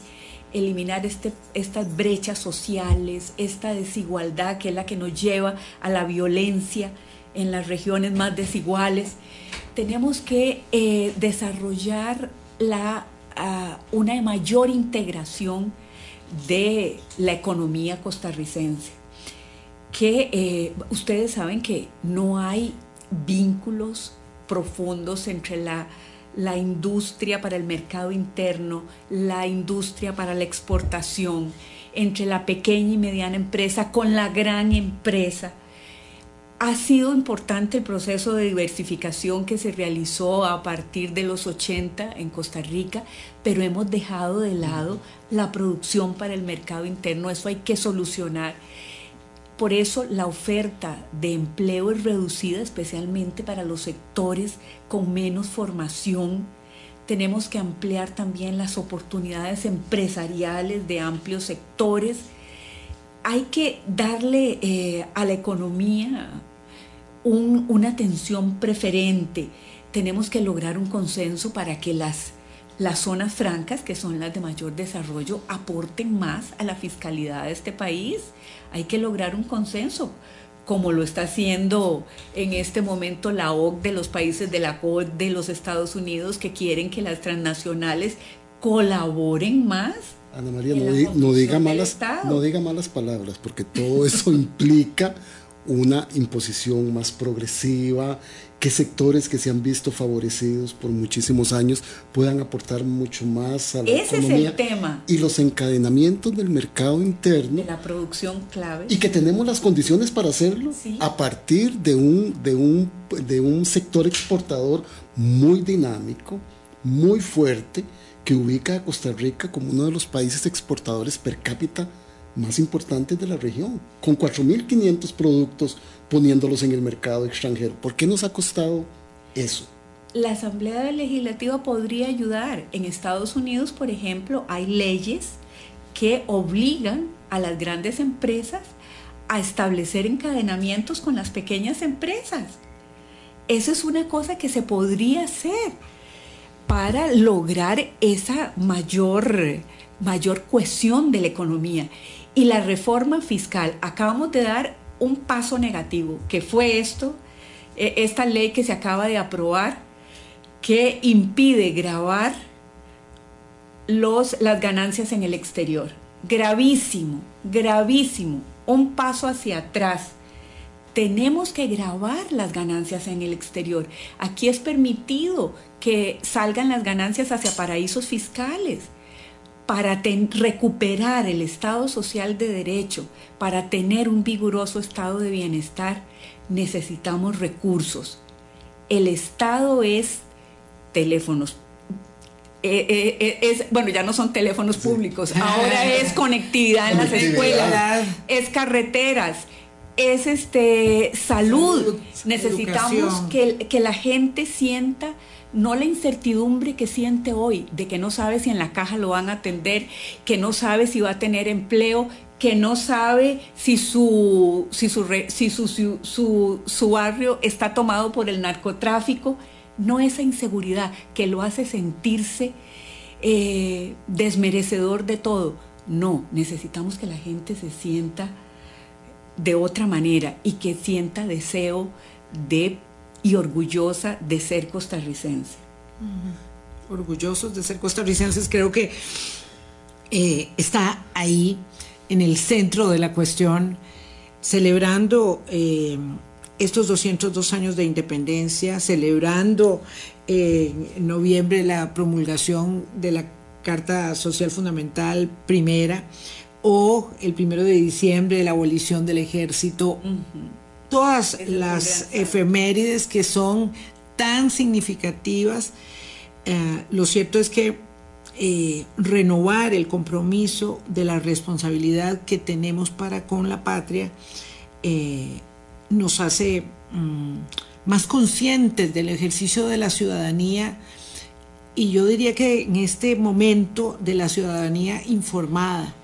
eliminar 0.52 1.04
este, 1.04 1.32
estas 1.54 1.96
brechas 1.96 2.38
sociales, 2.38 3.34
esta 3.36 3.74
desigualdad 3.74 4.58
que 4.58 4.70
es 4.70 4.74
la 4.74 4.86
que 4.86 4.96
nos 4.96 5.20
lleva 5.20 5.56
a 5.80 5.90
la 5.90 6.04
violencia 6.04 6.90
en 7.34 7.50
las 7.50 7.66
regiones 7.66 8.12
más 8.12 8.34
desiguales. 8.34 9.16
Tenemos 9.74 10.20
que 10.20 10.62
eh, 10.72 11.12
desarrollar 11.18 12.30
la 12.58 13.06
una 13.92 14.20
mayor 14.22 14.70
integración 14.70 15.70
de 16.48 16.98
la 17.18 17.32
economía 17.32 18.00
costarricense. 18.00 18.92
Que 19.92 20.30
eh, 20.32 20.74
ustedes 20.90 21.32
saben 21.32 21.62
que 21.62 21.88
no 22.02 22.38
hay 22.38 22.74
vínculos 23.26 24.12
profundos 24.46 25.28
entre 25.28 25.56
la, 25.56 25.86
la 26.36 26.56
industria 26.56 27.40
para 27.40 27.56
el 27.56 27.64
mercado 27.64 28.12
interno, 28.12 28.84
la 29.10 29.46
industria 29.46 30.14
para 30.14 30.34
la 30.34 30.44
exportación, 30.44 31.52
entre 31.94 32.26
la 32.26 32.46
pequeña 32.46 32.94
y 32.94 32.98
mediana 32.98 33.36
empresa 33.36 33.90
con 33.90 34.14
la 34.14 34.28
gran 34.28 34.72
empresa 34.72 35.52
ha 36.58 36.74
sido 36.74 37.12
importante 37.12 37.78
el 37.78 37.84
proceso 37.84 38.32
de 38.32 38.44
diversificación 38.44 39.44
que 39.44 39.58
se 39.58 39.72
realizó 39.72 40.46
a 40.46 40.62
partir 40.62 41.12
de 41.12 41.22
los 41.22 41.46
80 41.46 42.12
en 42.16 42.30
Costa 42.30 42.62
Rica, 42.62 43.04
pero 43.42 43.62
hemos 43.62 43.90
dejado 43.90 44.40
de 44.40 44.54
lado 44.54 44.98
la 45.30 45.52
producción 45.52 46.14
para 46.14 46.32
el 46.32 46.42
mercado 46.42 46.86
interno. 46.86 47.28
Eso 47.28 47.48
hay 47.48 47.56
que 47.56 47.76
solucionar. 47.76 48.54
Por 49.58 49.72
eso 49.72 50.04
la 50.04 50.26
oferta 50.26 51.06
de 51.20 51.32
empleo 51.32 51.90
es 51.90 52.04
reducida 52.04 52.60
especialmente 52.60 53.42
para 53.42 53.64
los 53.64 53.80
sectores 53.82 54.56
con 54.88 55.14
menos 55.14 55.46
formación, 55.46 56.46
tenemos 57.06 57.48
que 57.48 57.58
ampliar 57.58 58.10
también 58.10 58.58
las 58.58 58.76
oportunidades 58.78 59.64
empresariales 59.64 60.88
de 60.88 61.00
amplios 61.00 61.44
sectores. 61.44 62.18
Hay 63.22 63.42
que 63.42 63.80
darle 63.86 64.58
eh, 64.60 65.06
a 65.14 65.24
la 65.24 65.32
economía 65.32 66.30
una 67.22 67.88
atención 67.88 68.58
preferente. 68.58 69.48
Tenemos 69.92 70.30
que 70.30 70.40
lograr 70.40 70.78
un 70.78 70.86
consenso 70.86 71.52
para 71.52 71.80
que 71.80 71.94
las, 71.94 72.32
las 72.78 72.98
zonas 73.00 73.34
francas, 73.34 73.80
que 73.80 73.94
son 73.94 74.20
las 74.20 74.34
de 74.34 74.40
mayor 74.40 74.76
desarrollo, 74.76 75.40
aporten 75.48 76.18
más 76.18 76.46
a 76.58 76.64
la 76.64 76.74
fiscalidad 76.74 77.44
de 77.44 77.52
este 77.52 77.72
país. 77.72 78.18
Hay 78.72 78.84
que 78.84 78.98
lograr 78.98 79.34
un 79.34 79.44
consenso 79.44 80.12
como 80.66 80.90
lo 80.90 81.02
está 81.02 81.22
haciendo 81.22 82.04
en 82.34 82.52
este 82.52 82.82
momento 82.82 83.30
la 83.30 83.52
OC 83.52 83.82
de 83.82 83.92
los 83.92 84.08
países 84.08 84.50
de 84.50 84.58
la 84.58 84.80
COD 84.80 85.06
de 85.06 85.30
los 85.30 85.48
Estados 85.48 85.94
Unidos 85.94 86.38
que 86.38 86.52
quieren 86.52 86.90
que 86.90 87.02
las 87.02 87.20
transnacionales 87.20 88.16
colaboren 88.60 89.66
más. 89.66 89.94
Ana 90.34 90.50
María, 90.50 90.74
no, 91.14 91.32
diga 91.32 91.60
malas, 91.60 91.96
no 92.24 92.40
diga 92.40 92.60
malas 92.60 92.88
palabras, 92.88 93.38
porque 93.38 93.64
todo 93.64 94.04
eso 94.04 94.32
implica 94.32 95.14
una 95.66 96.08
imposición 96.14 96.92
más 96.92 97.12
progresiva, 97.12 98.18
que 98.58 98.70
sectores 98.70 99.28
que 99.28 99.38
se 99.38 99.50
han 99.50 99.62
visto 99.62 99.92
favorecidos 99.92 100.72
por 100.72 100.90
muchísimos 100.90 101.52
años 101.52 101.82
puedan 102.12 102.40
aportar 102.40 102.84
mucho 102.84 103.26
más 103.26 103.74
a 103.74 103.82
la 103.82 103.90
Ese 103.90 104.16
economía. 104.16 104.36
es 104.38 104.58
el 104.60 104.68
tema. 104.68 105.04
Y 105.06 105.18
los 105.18 105.38
encadenamientos 105.38 106.34
del 106.34 106.48
mercado 106.48 107.02
interno. 107.02 107.56
De 107.62 107.64
la 107.66 107.80
producción 107.82 108.40
clave. 108.50 108.86
Y 108.88 108.96
que 108.96 109.08
tenemos 109.10 109.46
las 109.46 109.60
condiciones 109.60 110.10
para 110.10 110.30
hacerlo 110.30 110.72
a 111.00 111.16
partir 111.16 111.74
de 111.74 111.94
un, 111.94 112.42
de, 112.42 112.54
un, 112.54 112.90
de 113.26 113.40
un 113.40 113.66
sector 113.66 114.06
exportador 114.06 114.84
muy 115.16 115.60
dinámico, 115.60 116.40
muy 116.82 117.20
fuerte, 117.20 117.84
que 118.24 118.34
ubica 118.34 118.76
a 118.76 118.84
Costa 118.84 119.12
Rica 119.12 119.52
como 119.52 119.70
uno 119.70 119.84
de 119.84 119.92
los 119.92 120.06
países 120.06 120.46
exportadores 120.46 121.18
per 121.18 121.38
cápita 121.38 121.88
más 122.36 122.58
importantes 122.58 123.18
de 123.18 123.26
la 123.26 123.36
región, 123.36 123.80
con 124.00 124.16
4.500 124.16 125.12
productos 125.12 125.78
poniéndolos 126.08 126.62
en 126.62 126.72
el 126.72 126.82
mercado 126.82 127.26
extranjero. 127.26 127.74
¿Por 127.80 127.96
qué 127.96 128.06
nos 128.06 128.24
ha 128.24 128.32
costado 128.32 128.84
eso? 129.34 129.66
La 130.14 130.30
Asamblea 130.30 130.90
Legislativa 130.92 131.62
podría 131.62 132.08
ayudar. 132.08 132.64
En 132.72 132.84
Estados 132.84 133.36
Unidos, 133.36 133.72
por 133.72 133.90
ejemplo, 133.90 134.44
hay 134.48 134.66
leyes 134.66 135.32
que 135.92 136.24
obligan 136.26 137.08
a 137.30 137.38
las 137.38 137.58
grandes 137.58 138.00
empresas 138.00 138.62
a 139.28 139.40
establecer 139.40 140.06
encadenamientos 140.06 141.00
con 141.00 141.16
las 141.16 141.30
pequeñas 141.30 141.82
empresas. 141.82 142.44
Eso 143.48 143.72
es 143.72 143.84
una 143.84 144.08
cosa 144.08 144.38
que 144.38 144.48
se 144.48 144.62
podría 144.62 145.24
hacer 145.24 145.72
para 146.66 147.12
lograr 147.12 147.90
esa 148.00 148.52
mayor, 148.56 149.60
mayor 150.00 150.42
cohesión 150.44 151.12
de 151.12 151.20
la 151.20 151.26
economía. 151.28 151.88
Y 152.36 152.44
la 152.44 152.60
reforma 152.60 153.22
fiscal, 153.22 153.78
acabamos 153.80 154.30
de 154.30 154.42
dar 154.42 154.76
un 154.98 155.16
paso 155.16 155.58
negativo, 155.58 156.18
que 156.28 156.42
fue 156.42 156.78
esto, 156.78 157.16
e, 157.76 157.94
esta 157.96 158.26
ley 158.26 158.50
que 158.50 158.62
se 158.62 158.72
acaba 158.72 159.08
de 159.08 159.16
aprobar, 159.16 159.78
que 160.60 160.98
impide 161.00 161.70
grabar 161.70 162.34
los, 163.86 164.36
las 164.38 164.60
ganancias 164.60 165.12
en 165.12 165.22
el 165.22 165.32
exterior. 165.32 165.92
Gravísimo, 166.28 167.22
gravísimo, 167.42 168.42
un 168.66 168.92
paso 168.92 169.28
hacia 169.28 169.56
atrás. 169.56 170.10
Tenemos 170.92 171.54
que 171.54 171.68
grabar 171.68 172.30
las 172.32 172.52
ganancias 172.52 173.08
en 173.08 173.22
el 173.22 173.32
exterior. 173.32 173.86
Aquí 174.18 174.48
es 174.48 174.58
permitido 174.58 175.54
que 175.80 176.18
salgan 176.20 176.68
las 176.68 176.84
ganancias 176.84 177.32
hacia 177.32 177.56
paraísos 177.56 178.06
fiscales 178.06 178.90
para 179.66 180.00
recuperar 180.30 181.26
el 181.26 181.42
estado 181.42 181.88
social 181.88 182.38
de 182.38 182.48
derecho, 182.48 183.08
para 183.38 183.68
tener 183.68 184.08
un 184.08 184.22
vigoroso 184.22 184.78
estado 184.78 185.18
de 185.18 185.30
bienestar, 185.30 186.02
necesitamos 186.48 187.40
recursos. 187.40 188.20
El 188.88 189.08
Estado 189.08 189.82
es 189.82 190.20
teléfonos. 190.92 191.56
Eh, 192.62 192.86
eh, 192.88 193.16
eh, 193.20 193.38
es, 193.42 193.66
bueno, 193.70 193.90
ya 193.90 194.02
no 194.02 194.12
son 194.12 194.32
teléfonos 194.32 194.76
públicos, 194.76 195.34
ahora 195.40 195.84
es 195.84 196.12
conectividad 196.12 196.90
en 196.92 196.98
las 196.98 197.12
escuelas, 197.12 198.06
es 198.28 198.48
carreteras, 198.48 199.46
es 199.96 200.26
este 200.26 201.12
salud. 201.14 201.98
Necesitamos 202.24 203.22
que, 203.30 203.56
que 203.68 203.80
la 203.80 203.92
gente 203.92 204.46
sienta 204.46 205.14
no 205.52 205.74
la 205.74 205.84
incertidumbre 205.84 206.74
que 206.74 206.86
siente 206.86 207.32
hoy 207.32 207.66
de 207.72 207.86
que 207.86 207.98
no 207.98 208.10
sabe 208.10 208.40
si 208.40 208.50
en 208.50 208.58
la 208.58 208.72
caja 208.72 208.98
lo 208.98 209.10
van 209.10 209.28
a 209.28 209.34
atender, 209.34 209.86
que 210.24 210.38
no 210.38 210.52
sabe 210.52 210.86
si 210.86 211.00
va 211.00 211.10
a 211.10 211.18
tener 211.18 211.48
empleo, 211.48 212.08
que 212.38 212.54
no 212.54 212.76
sabe 212.76 213.40
si 213.54 213.78
su, 213.78 214.68
si 214.70 214.88
su, 214.88 215.06
si 215.28 215.50
su, 215.50 216.60
su, 216.64 216.90
barrio 216.90 217.38
está 217.42 217.72
tomado 217.72 218.12
por 218.12 218.28
el 218.28 218.42
narcotráfico, 218.42 219.36
no 219.78 220.00
esa 220.00 220.22
inseguridad 220.22 220.92
que 221.14 221.26
lo 221.26 221.42
hace 221.42 221.64
sentirse 221.64 222.52
eh, 223.22 223.94
desmerecedor 224.06 225.06
de 225.06 225.16
todo. 225.16 225.54
No, 225.86 226.26
necesitamos 226.32 226.98
que 226.98 227.06
la 227.06 227.16
gente 227.16 227.54
se 227.54 227.70
sienta 227.70 228.30
de 229.36 229.54
otra 229.54 229.86
manera 229.86 230.36
y 230.42 230.52
que 230.52 230.74
sienta 230.74 231.26
deseo 231.26 231.88
de 232.48 232.78
y 233.26 233.34
orgullosa 233.34 234.18
de 234.20 234.38
ser 234.38 234.68
costarricense. 234.68 235.56
Orgullosos 236.88 237.56
de 237.56 237.62
ser 237.64 237.78
costarricenses, 237.78 238.48
creo 238.48 238.70
que 238.70 238.92
eh, 240.12 240.48
está 240.56 241.04
ahí 241.12 241.58
en 242.08 242.20
el 242.20 242.36
centro 242.36 242.88
de 242.88 242.98
la 243.00 243.12
cuestión, 243.12 243.78
celebrando 244.40 245.42
eh, 245.48 245.98
estos 246.60 246.86
202 246.86 247.52
años 247.52 247.74
de 247.74 247.82
independencia, 247.82 248.78
celebrando 248.78 249.82
eh, 250.28 250.72
en 250.96 251.06
noviembre 251.08 251.64
la 251.64 251.94
promulgación 251.94 252.84
de 253.00 253.10
la 253.10 253.24
Carta 253.64 254.14
Social 254.14 254.52
Fundamental 254.52 255.28
primera 255.46 256.04
o 256.62 257.10
el 257.20 257.34
primero 257.34 257.64
de 257.64 257.72
diciembre 257.72 258.44
la 258.44 258.52
abolición 258.52 259.04
del 259.04 259.18
ejército 259.18 259.98
todas 260.88 261.38
las 261.46 262.08
efemérides 262.12 263.06
que 263.06 263.24
son 263.24 263.72
tan 264.16 264.50
significativas. 264.50 265.72
Eh, 266.44 266.84
lo 266.90 267.06
cierto 267.06 267.38
es 267.38 267.50
que 267.50 267.78
eh, 268.38 268.84
renovar 268.98 269.72
el 269.72 269.88
compromiso 269.88 270.80
de 270.88 271.04
la 271.04 271.18
responsabilidad 271.18 272.20
que 272.22 272.36
tenemos 272.36 272.90
para 272.90 273.26
con 273.26 273.48
la 273.48 273.64
patria 273.64 274.10
eh, 274.82 275.40
nos 275.88 276.20
hace 276.20 276.64
mm, 276.92 277.36
más 277.86 278.06
conscientes 278.06 278.92
del 278.92 279.08
ejercicio 279.08 279.66
de 279.68 279.78
la 279.78 279.88
ciudadanía 279.88 280.78
y 281.74 281.92
yo 281.92 282.04
diría 282.04 282.34
que 282.34 282.62
en 282.62 282.76
este 282.76 283.16
momento 283.16 283.98
de 284.00 284.14
la 284.14 284.28
ciudadanía 284.28 285.02
informada 285.06 285.94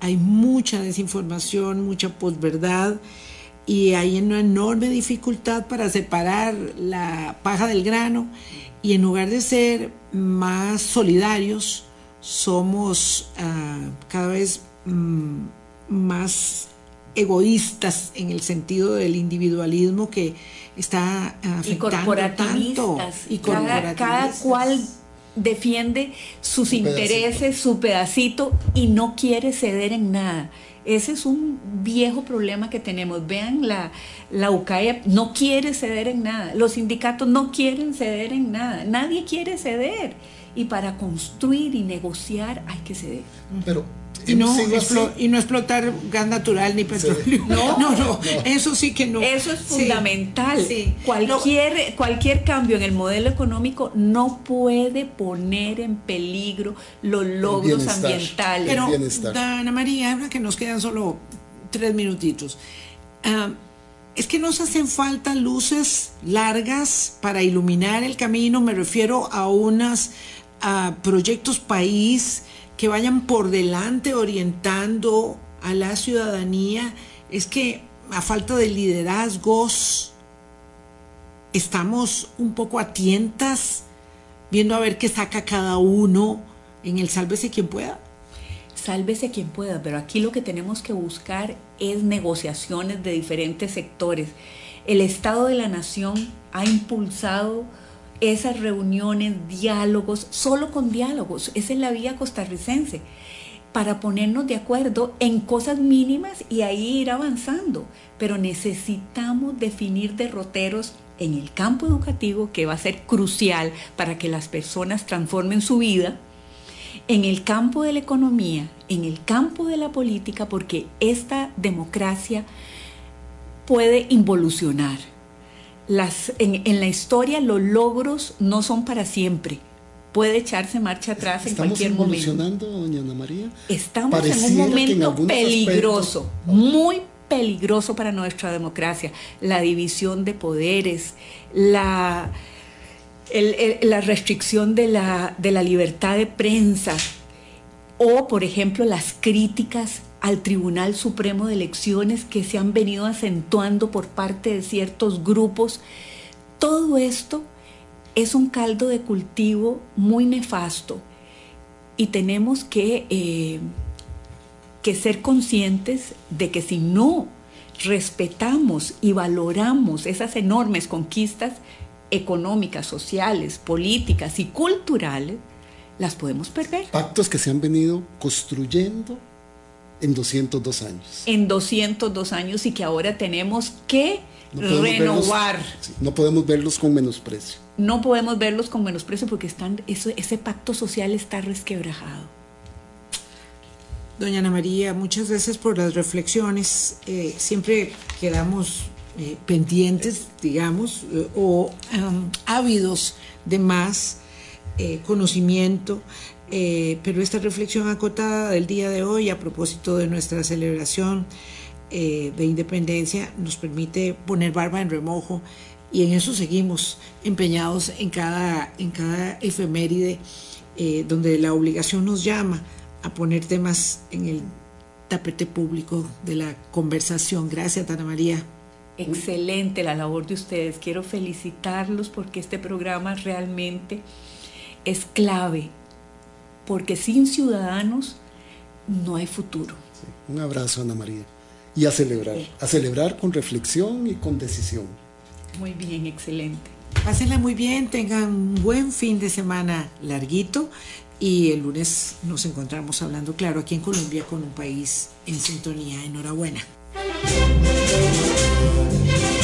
hay 0.00 0.16
mucha 0.16 0.80
desinformación, 0.80 1.84
mucha 1.84 2.08
posverdad 2.08 3.00
y 3.66 3.94
hay 3.94 4.18
una 4.18 4.40
enorme 4.40 4.88
dificultad 4.88 5.66
para 5.66 5.88
separar 5.88 6.54
la 6.78 7.36
paja 7.42 7.66
del 7.66 7.82
grano 7.82 8.28
y 8.82 8.92
en 8.92 9.02
lugar 9.02 9.30
de 9.30 9.40
ser 9.40 9.90
más 10.12 10.82
solidarios, 10.82 11.84
somos 12.20 13.30
ah, 13.38 13.80
cada 14.08 14.28
vez 14.28 14.60
mm, 14.84 15.38
más 15.88 16.68
egoístas 17.14 18.12
en 18.14 18.30
el 18.30 18.40
sentido 18.40 18.94
del 18.94 19.16
individualismo 19.16 20.10
que 20.10 20.34
está 20.76 21.36
afectando 21.42 22.12
y 22.12 22.30
tanto 22.36 22.98
y 23.28 23.38
cada, 23.38 23.94
cada 23.94 24.30
cual 24.32 24.84
defiende 25.36 26.12
sus 26.40 26.72
intereses, 26.72 27.56
su 27.56 27.80
pedacito 27.80 28.52
y 28.74 28.88
no 28.88 29.14
quiere 29.16 29.52
ceder 29.52 29.92
en 29.92 30.12
nada. 30.12 30.50
Ese 30.84 31.12
es 31.12 31.24
un 31.26 31.58
viejo 31.82 32.22
problema 32.22 32.70
que 32.70 32.80
tenemos. 32.80 33.26
Vean, 33.26 33.66
la, 33.66 33.90
la 34.30 34.50
UCAE 34.50 35.02
no 35.06 35.32
quiere 35.32 35.74
ceder 35.74 36.08
en 36.08 36.22
nada, 36.22 36.54
los 36.54 36.72
sindicatos 36.72 37.26
no 37.28 37.52
quieren 37.52 37.94
ceder 37.94 38.32
en 38.32 38.52
nada, 38.52 38.84
nadie 38.84 39.24
quiere 39.24 39.56
ceder. 39.58 40.14
Y 40.56 40.66
para 40.66 40.96
construir 40.98 41.74
y 41.74 41.82
negociar 41.82 42.62
hay 42.68 42.78
que 42.80 42.94
ceder. 42.94 43.22
Pero 43.64 43.84
y 44.26 44.34
no, 44.34 44.56
y 45.16 45.28
no 45.28 45.38
explotar 45.38 45.92
gas 46.10 46.26
natural 46.26 46.76
ni 46.76 46.84
petróleo. 46.84 47.44
No, 47.54 47.78
no, 47.78 47.90
no, 47.96 48.20
eso 48.44 48.74
sí 48.74 48.92
que 48.92 49.06
no. 49.06 49.20
Eso 49.20 49.52
es 49.52 49.60
fundamental. 49.60 50.66
Cualquier, 51.04 51.94
cualquier 51.94 52.44
cambio 52.44 52.76
en 52.76 52.82
el 52.82 52.92
modelo 52.92 53.28
económico 53.28 53.92
no 53.94 54.40
puede 54.44 55.04
poner 55.04 55.80
en 55.80 55.96
peligro 55.96 56.74
los 57.02 57.24
logros 57.24 57.86
ambientales. 57.88 58.68
Pero, 58.68 58.88
Ana 59.38 59.72
María, 59.72 60.12
ahora 60.12 60.28
que 60.28 60.40
nos 60.40 60.56
quedan 60.56 60.80
solo 60.80 61.16
tres 61.70 61.94
minutitos. 61.94 62.58
Ah, 63.24 63.50
es 64.16 64.26
que 64.26 64.38
nos 64.38 64.60
hacen 64.60 64.86
falta 64.86 65.34
luces 65.34 66.12
largas 66.24 67.18
para 67.20 67.42
iluminar 67.42 68.04
el 68.04 68.16
camino, 68.16 68.60
me 68.60 68.72
refiero 68.72 69.32
a 69.32 69.48
unos 69.48 70.10
proyectos 71.02 71.58
país 71.58 72.44
que 72.76 72.88
vayan 72.88 73.26
por 73.26 73.50
delante 73.50 74.14
orientando 74.14 75.38
a 75.62 75.74
la 75.74 75.96
ciudadanía, 75.96 76.94
es 77.30 77.46
que 77.46 77.82
a 78.10 78.20
falta 78.20 78.56
de 78.56 78.68
liderazgos 78.68 80.12
estamos 81.52 82.30
un 82.38 82.54
poco 82.54 82.78
a 82.78 82.92
tientas 82.92 83.84
viendo 84.50 84.74
a 84.74 84.80
ver 84.80 84.98
qué 84.98 85.08
saca 85.08 85.44
cada 85.44 85.78
uno 85.78 86.40
en 86.82 86.98
el 86.98 87.08
sálvese 87.08 87.50
quien 87.50 87.68
pueda 87.68 87.98
sálvese 88.84 89.30
quien 89.30 89.48
pueda, 89.48 89.82
pero 89.82 89.96
aquí 89.96 90.20
lo 90.20 90.30
que 90.30 90.42
tenemos 90.42 90.82
que 90.82 90.92
buscar 90.92 91.56
es 91.78 92.02
negociaciones 92.02 93.02
de 93.02 93.12
diferentes 93.12 93.72
sectores. 93.72 94.28
El 94.86 95.00
Estado 95.00 95.46
de 95.46 95.54
la 95.54 95.68
Nación 95.68 96.30
ha 96.52 96.64
impulsado 96.66 97.64
esas 98.20 98.60
reuniones, 98.60 99.34
diálogos, 99.48 100.26
solo 100.30 100.70
con 100.70 100.90
diálogos, 100.90 101.50
esa 101.54 101.72
es 101.72 101.78
la 101.78 101.90
vía 101.90 102.16
costarricense, 102.16 103.00
para 103.72 103.98
ponernos 103.98 104.46
de 104.46 104.54
acuerdo 104.54 105.14
en 105.18 105.40
cosas 105.40 105.78
mínimas 105.78 106.44
y 106.48 106.62
ahí 106.62 106.98
ir 107.00 107.10
avanzando. 107.10 107.86
Pero 108.18 108.38
necesitamos 108.38 109.58
definir 109.58 110.14
derroteros 110.14 110.92
en 111.18 111.34
el 111.34 111.52
campo 111.52 111.86
educativo 111.86 112.50
que 112.52 112.66
va 112.66 112.74
a 112.74 112.78
ser 112.78 113.02
crucial 113.02 113.72
para 113.96 114.16
que 114.16 114.28
las 114.28 114.46
personas 114.46 115.06
transformen 115.06 115.60
su 115.60 115.78
vida 115.78 116.18
en 117.08 117.24
el 117.24 117.42
campo 117.44 117.82
de 117.82 117.92
la 117.92 117.98
economía, 117.98 118.68
en 118.88 119.04
el 119.04 119.22
campo 119.24 119.66
de 119.66 119.76
la 119.76 119.90
política, 119.90 120.48
porque 120.48 120.86
esta 121.00 121.50
democracia 121.56 122.44
puede 123.66 124.06
involucionar. 124.08 124.98
Las, 125.86 126.32
en, 126.38 126.80
la 126.80 126.86
historia 126.86 127.40
los 127.40 127.60
logros 127.60 128.34
no 128.40 128.62
son 128.62 128.84
para 128.84 129.04
siempre. 129.04 129.58
Puede 130.12 130.38
echarse 130.38 130.80
marcha 130.80 131.12
atrás 131.12 131.46
en 131.46 131.56
cualquier 131.56 131.92
momento. 131.92 132.30
¿Estamos 132.30 132.38
evolucionando, 132.38 132.66
doña 132.66 133.00
Ana 133.00 133.14
María? 133.14 133.50
Estamos 133.68 134.24
en 134.24 134.44
un 134.44 134.56
momento 134.56 135.14
peligroso, 135.26 136.30
muy 136.46 137.02
peligroso 137.28 137.96
para 137.96 138.12
nuestra 138.12 138.52
democracia. 138.52 139.12
La 139.40 139.60
división 139.60 140.24
de 140.24 140.34
poderes, 140.34 141.14
la 141.52 142.30
la 143.82 144.00
restricción 144.00 144.74
de 144.74 144.88
la, 144.88 145.34
de 145.38 145.50
la 145.50 145.62
libertad 145.62 146.16
de 146.16 146.26
prensa 146.26 146.96
o, 147.98 148.28
por 148.28 148.44
ejemplo, 148.44 148.84
las 148.84 149.14
críticas 149.18 150.02
al 150.24 150.40
Tribunal 150.40 150.94
Supremo 150.94 151.48
de 151.48 151.52
Elecciones 151.52 152.24
que 152.24 152.44
se 152.44 152.56
han 152.56 152.72
venido 152.72 153.04
acentuando 153.04 153.90
por 153.90 154.06
parte 154.06 154.54
de 154.54 154.62
ciertos 154.62 155.22
grupos. 155.22 155.82
Todo 156.58 156.96
esto 156.96 157.42
es 158.14 158.34
un 158.34 158.48
caldo 158.48 158.88
de 158.88 159.02
cultivo 159.02 159.82
muy 159.96 160.24
nefasto 160.24 160.98
y 161.98 162.06
tenemos 162.06 162.64
que, 162.64 163.06
eh, 163.10 163.60
ser 164.94 165.20
conscientes 165.20 166.14
de 166.30 166.50
que 166.50 166.62
si 166.62 166.78
no 166.78 167.28
respetamos 167.84 168.94
y 169.02 169.12
valoramos 169.12 170.06
esas 170.06 170.36
enormes 170.36 170.88
conquistas 170.88 171.52
económicas, 172.10 172.86
sociales, 172.86 173.58
políticas 173.58 174.38
y 174.38 174.46
culturales, 174.46 175.36
las 175.98 176.14
podemos 176.14 176.48
perder. 176.48 176.86
Pactos 176.86 177.28
que 177.28 177.36
se 177.36 177.50
han 177.50 177.60
venido 177.60 178.02
construyendo 178.18 179.18
en 180.00 180.14
202 180.14 180.82
años. 180.82 181.22
En 181.26 181.48
202 181.48 182.32
años 182.32 182.66
y 182.66 182.72
que 182.72 182.84
ahora 182.84 183.16
tenemos 183.18 183.72
que 183.86 184.20
renovar. 184.52 185.60
no 186.00 186.14
podemos 186.14 186.46
verlos 186.46 186.78
con 186.78 186.94
menosprecio. 186.94 187.58
No 187.76 188.00
podemos 188.00 188.38
verlos 188.38 188.68
con 188.68 188.84
menosprecio 188.84 189.26
porque 189.26 189.46
están, 189.46 189.82
ese 189.86 190.38
pacto 190.38 190.74
social 190.74 191.12
está 191.12 191.40
resquebrajado. 191.40 192.28
Doña 194.18 194.38
Ana 194.38 194.50
María, 194.50 194.94
muchas 194.94 195.28
veces 195.28 195.58
por 195.58 195.76
las 195.76 195.94
reflexiones. 195.94 196.98
Eh, 197.06 197.34
siempre 197.36 197.92
quedamos 198.20 198.82
eh, 199.18 199.36
pendientes, 199.44 200.28
digamos, 200.40 201.04
eh, 201.12 201.28
o 201.34 201.72
ávidos 202.46 203.16
de 203.44 203.58
más 203.58 204.18
eh, 206.50 206.98
pero 207.02 207.22
esta 207.22 207.38
reflexión 207.38 207.88
acotada 207.88 208.50
del 208.50 208.66
día 208.66 208.90
de 208.90 209.02
hoy 209.02 209.30
a 209.30 209.38
propósito 209.38 209.96
de 209.96 210.06
nuestra 210.06 210.42
celebración 210.44 211.26
de 211.90 212.44
independencia 212.44 213.32
nos 213.38 213.54
permite 213.54 214.14
poner 214.26 214.50
barba 214.50 214.80
en 214.80 214.90
remojo 214.90 215.40
y 215.92 216.02
en 216.02 216.12
eso 216.12 216.34
seguimos 216.34 216.98
empeñados 217.22 217.92
en 218.00 218.10
cada, 218.10 218.72
en 218.78 218.90
cada 218.90 219.38
efeméride 219.40 220.18
donde 221.06 221.38
la 221.38 221.52
obligación 221.52 222.04
nos 222.04 222.24
llama 222.24 222.64
a 223.04 223.14
poner 223.14 223.44
temas 223.44 224.02
en 224.10 224.26
el 224.26 224.42
tapete 225.08 225.46
público 225.46 226.04
de 226.24 226.36
la 226.36 226.56
conversación. 226.72 227.48
Gracias, 227.48 227.88
Ana 227.90 228.04
María. 228.04 228.42
Excelente 228.96 229.82
la 229.82 229.94
labor 229.94 230.26
de 230.26 230.34
ustedes. 230.34 230.78
Quiero 230.78 231.02
felicitarlos 231.02 232.08
porque 232.08 232.40
este 232.40 232.58
programa 232.58 233.14
realmente 233.14 234.00
es 234.84 235.04
clave, 235.04 235.68
porque 236.66 236.96
sin 236.96 237.26
ciudadanos 237.26 238.16
no 238.86 239.16
hay 239.16 239.26
futuro. 239.26 239.74
un 240.28 240.40
abrazo, 240.40 240.82
Ana 240.82 240.94
María. 240.94 241.24
Y 241.76 241.86
a 241.86 241.90
celebrar, 241.90 242.36
a 242.60 242.66
celebrar 242.66 243.18
con 243.18 243.32
reflexión 243.32 244.06
y 244.06 244.14
con 244.14 244.38
decisión. 244.38 244.86
Muy 245.58 245.72
bien, 245.72 246.06
excelente. 246.06 246.70
Pásenla 247.04 247.38
muy 247.38 247.54
bien, 247.54 247.88
tengan 247.88 248.24
un 248.24 248.54
buen 248.62 248.92
fin 248.92 249.18
de 249.18 249.28
semana 249.28 249.88
larguito 250.00 250.70
y 251.18 251.50
el 251.50 251.60
lunes 251.60 252.16
nos 252.22 252.44
encontramos 252.46 253.02
hablando, 253.02 253.34
claro, 253.34 253.60
aquí 253.60 253.74
en 253.74 253.80
Colombia 253.80 254.24
con 254.24 254.42
un 254.42 254.50
país 254.50 255.10
en 255.26 255.38
sintonía. 255.38 256.04
Enhorabuena. 256.04 256.64
Thank 257.94 259.42
you. 259.42 259.43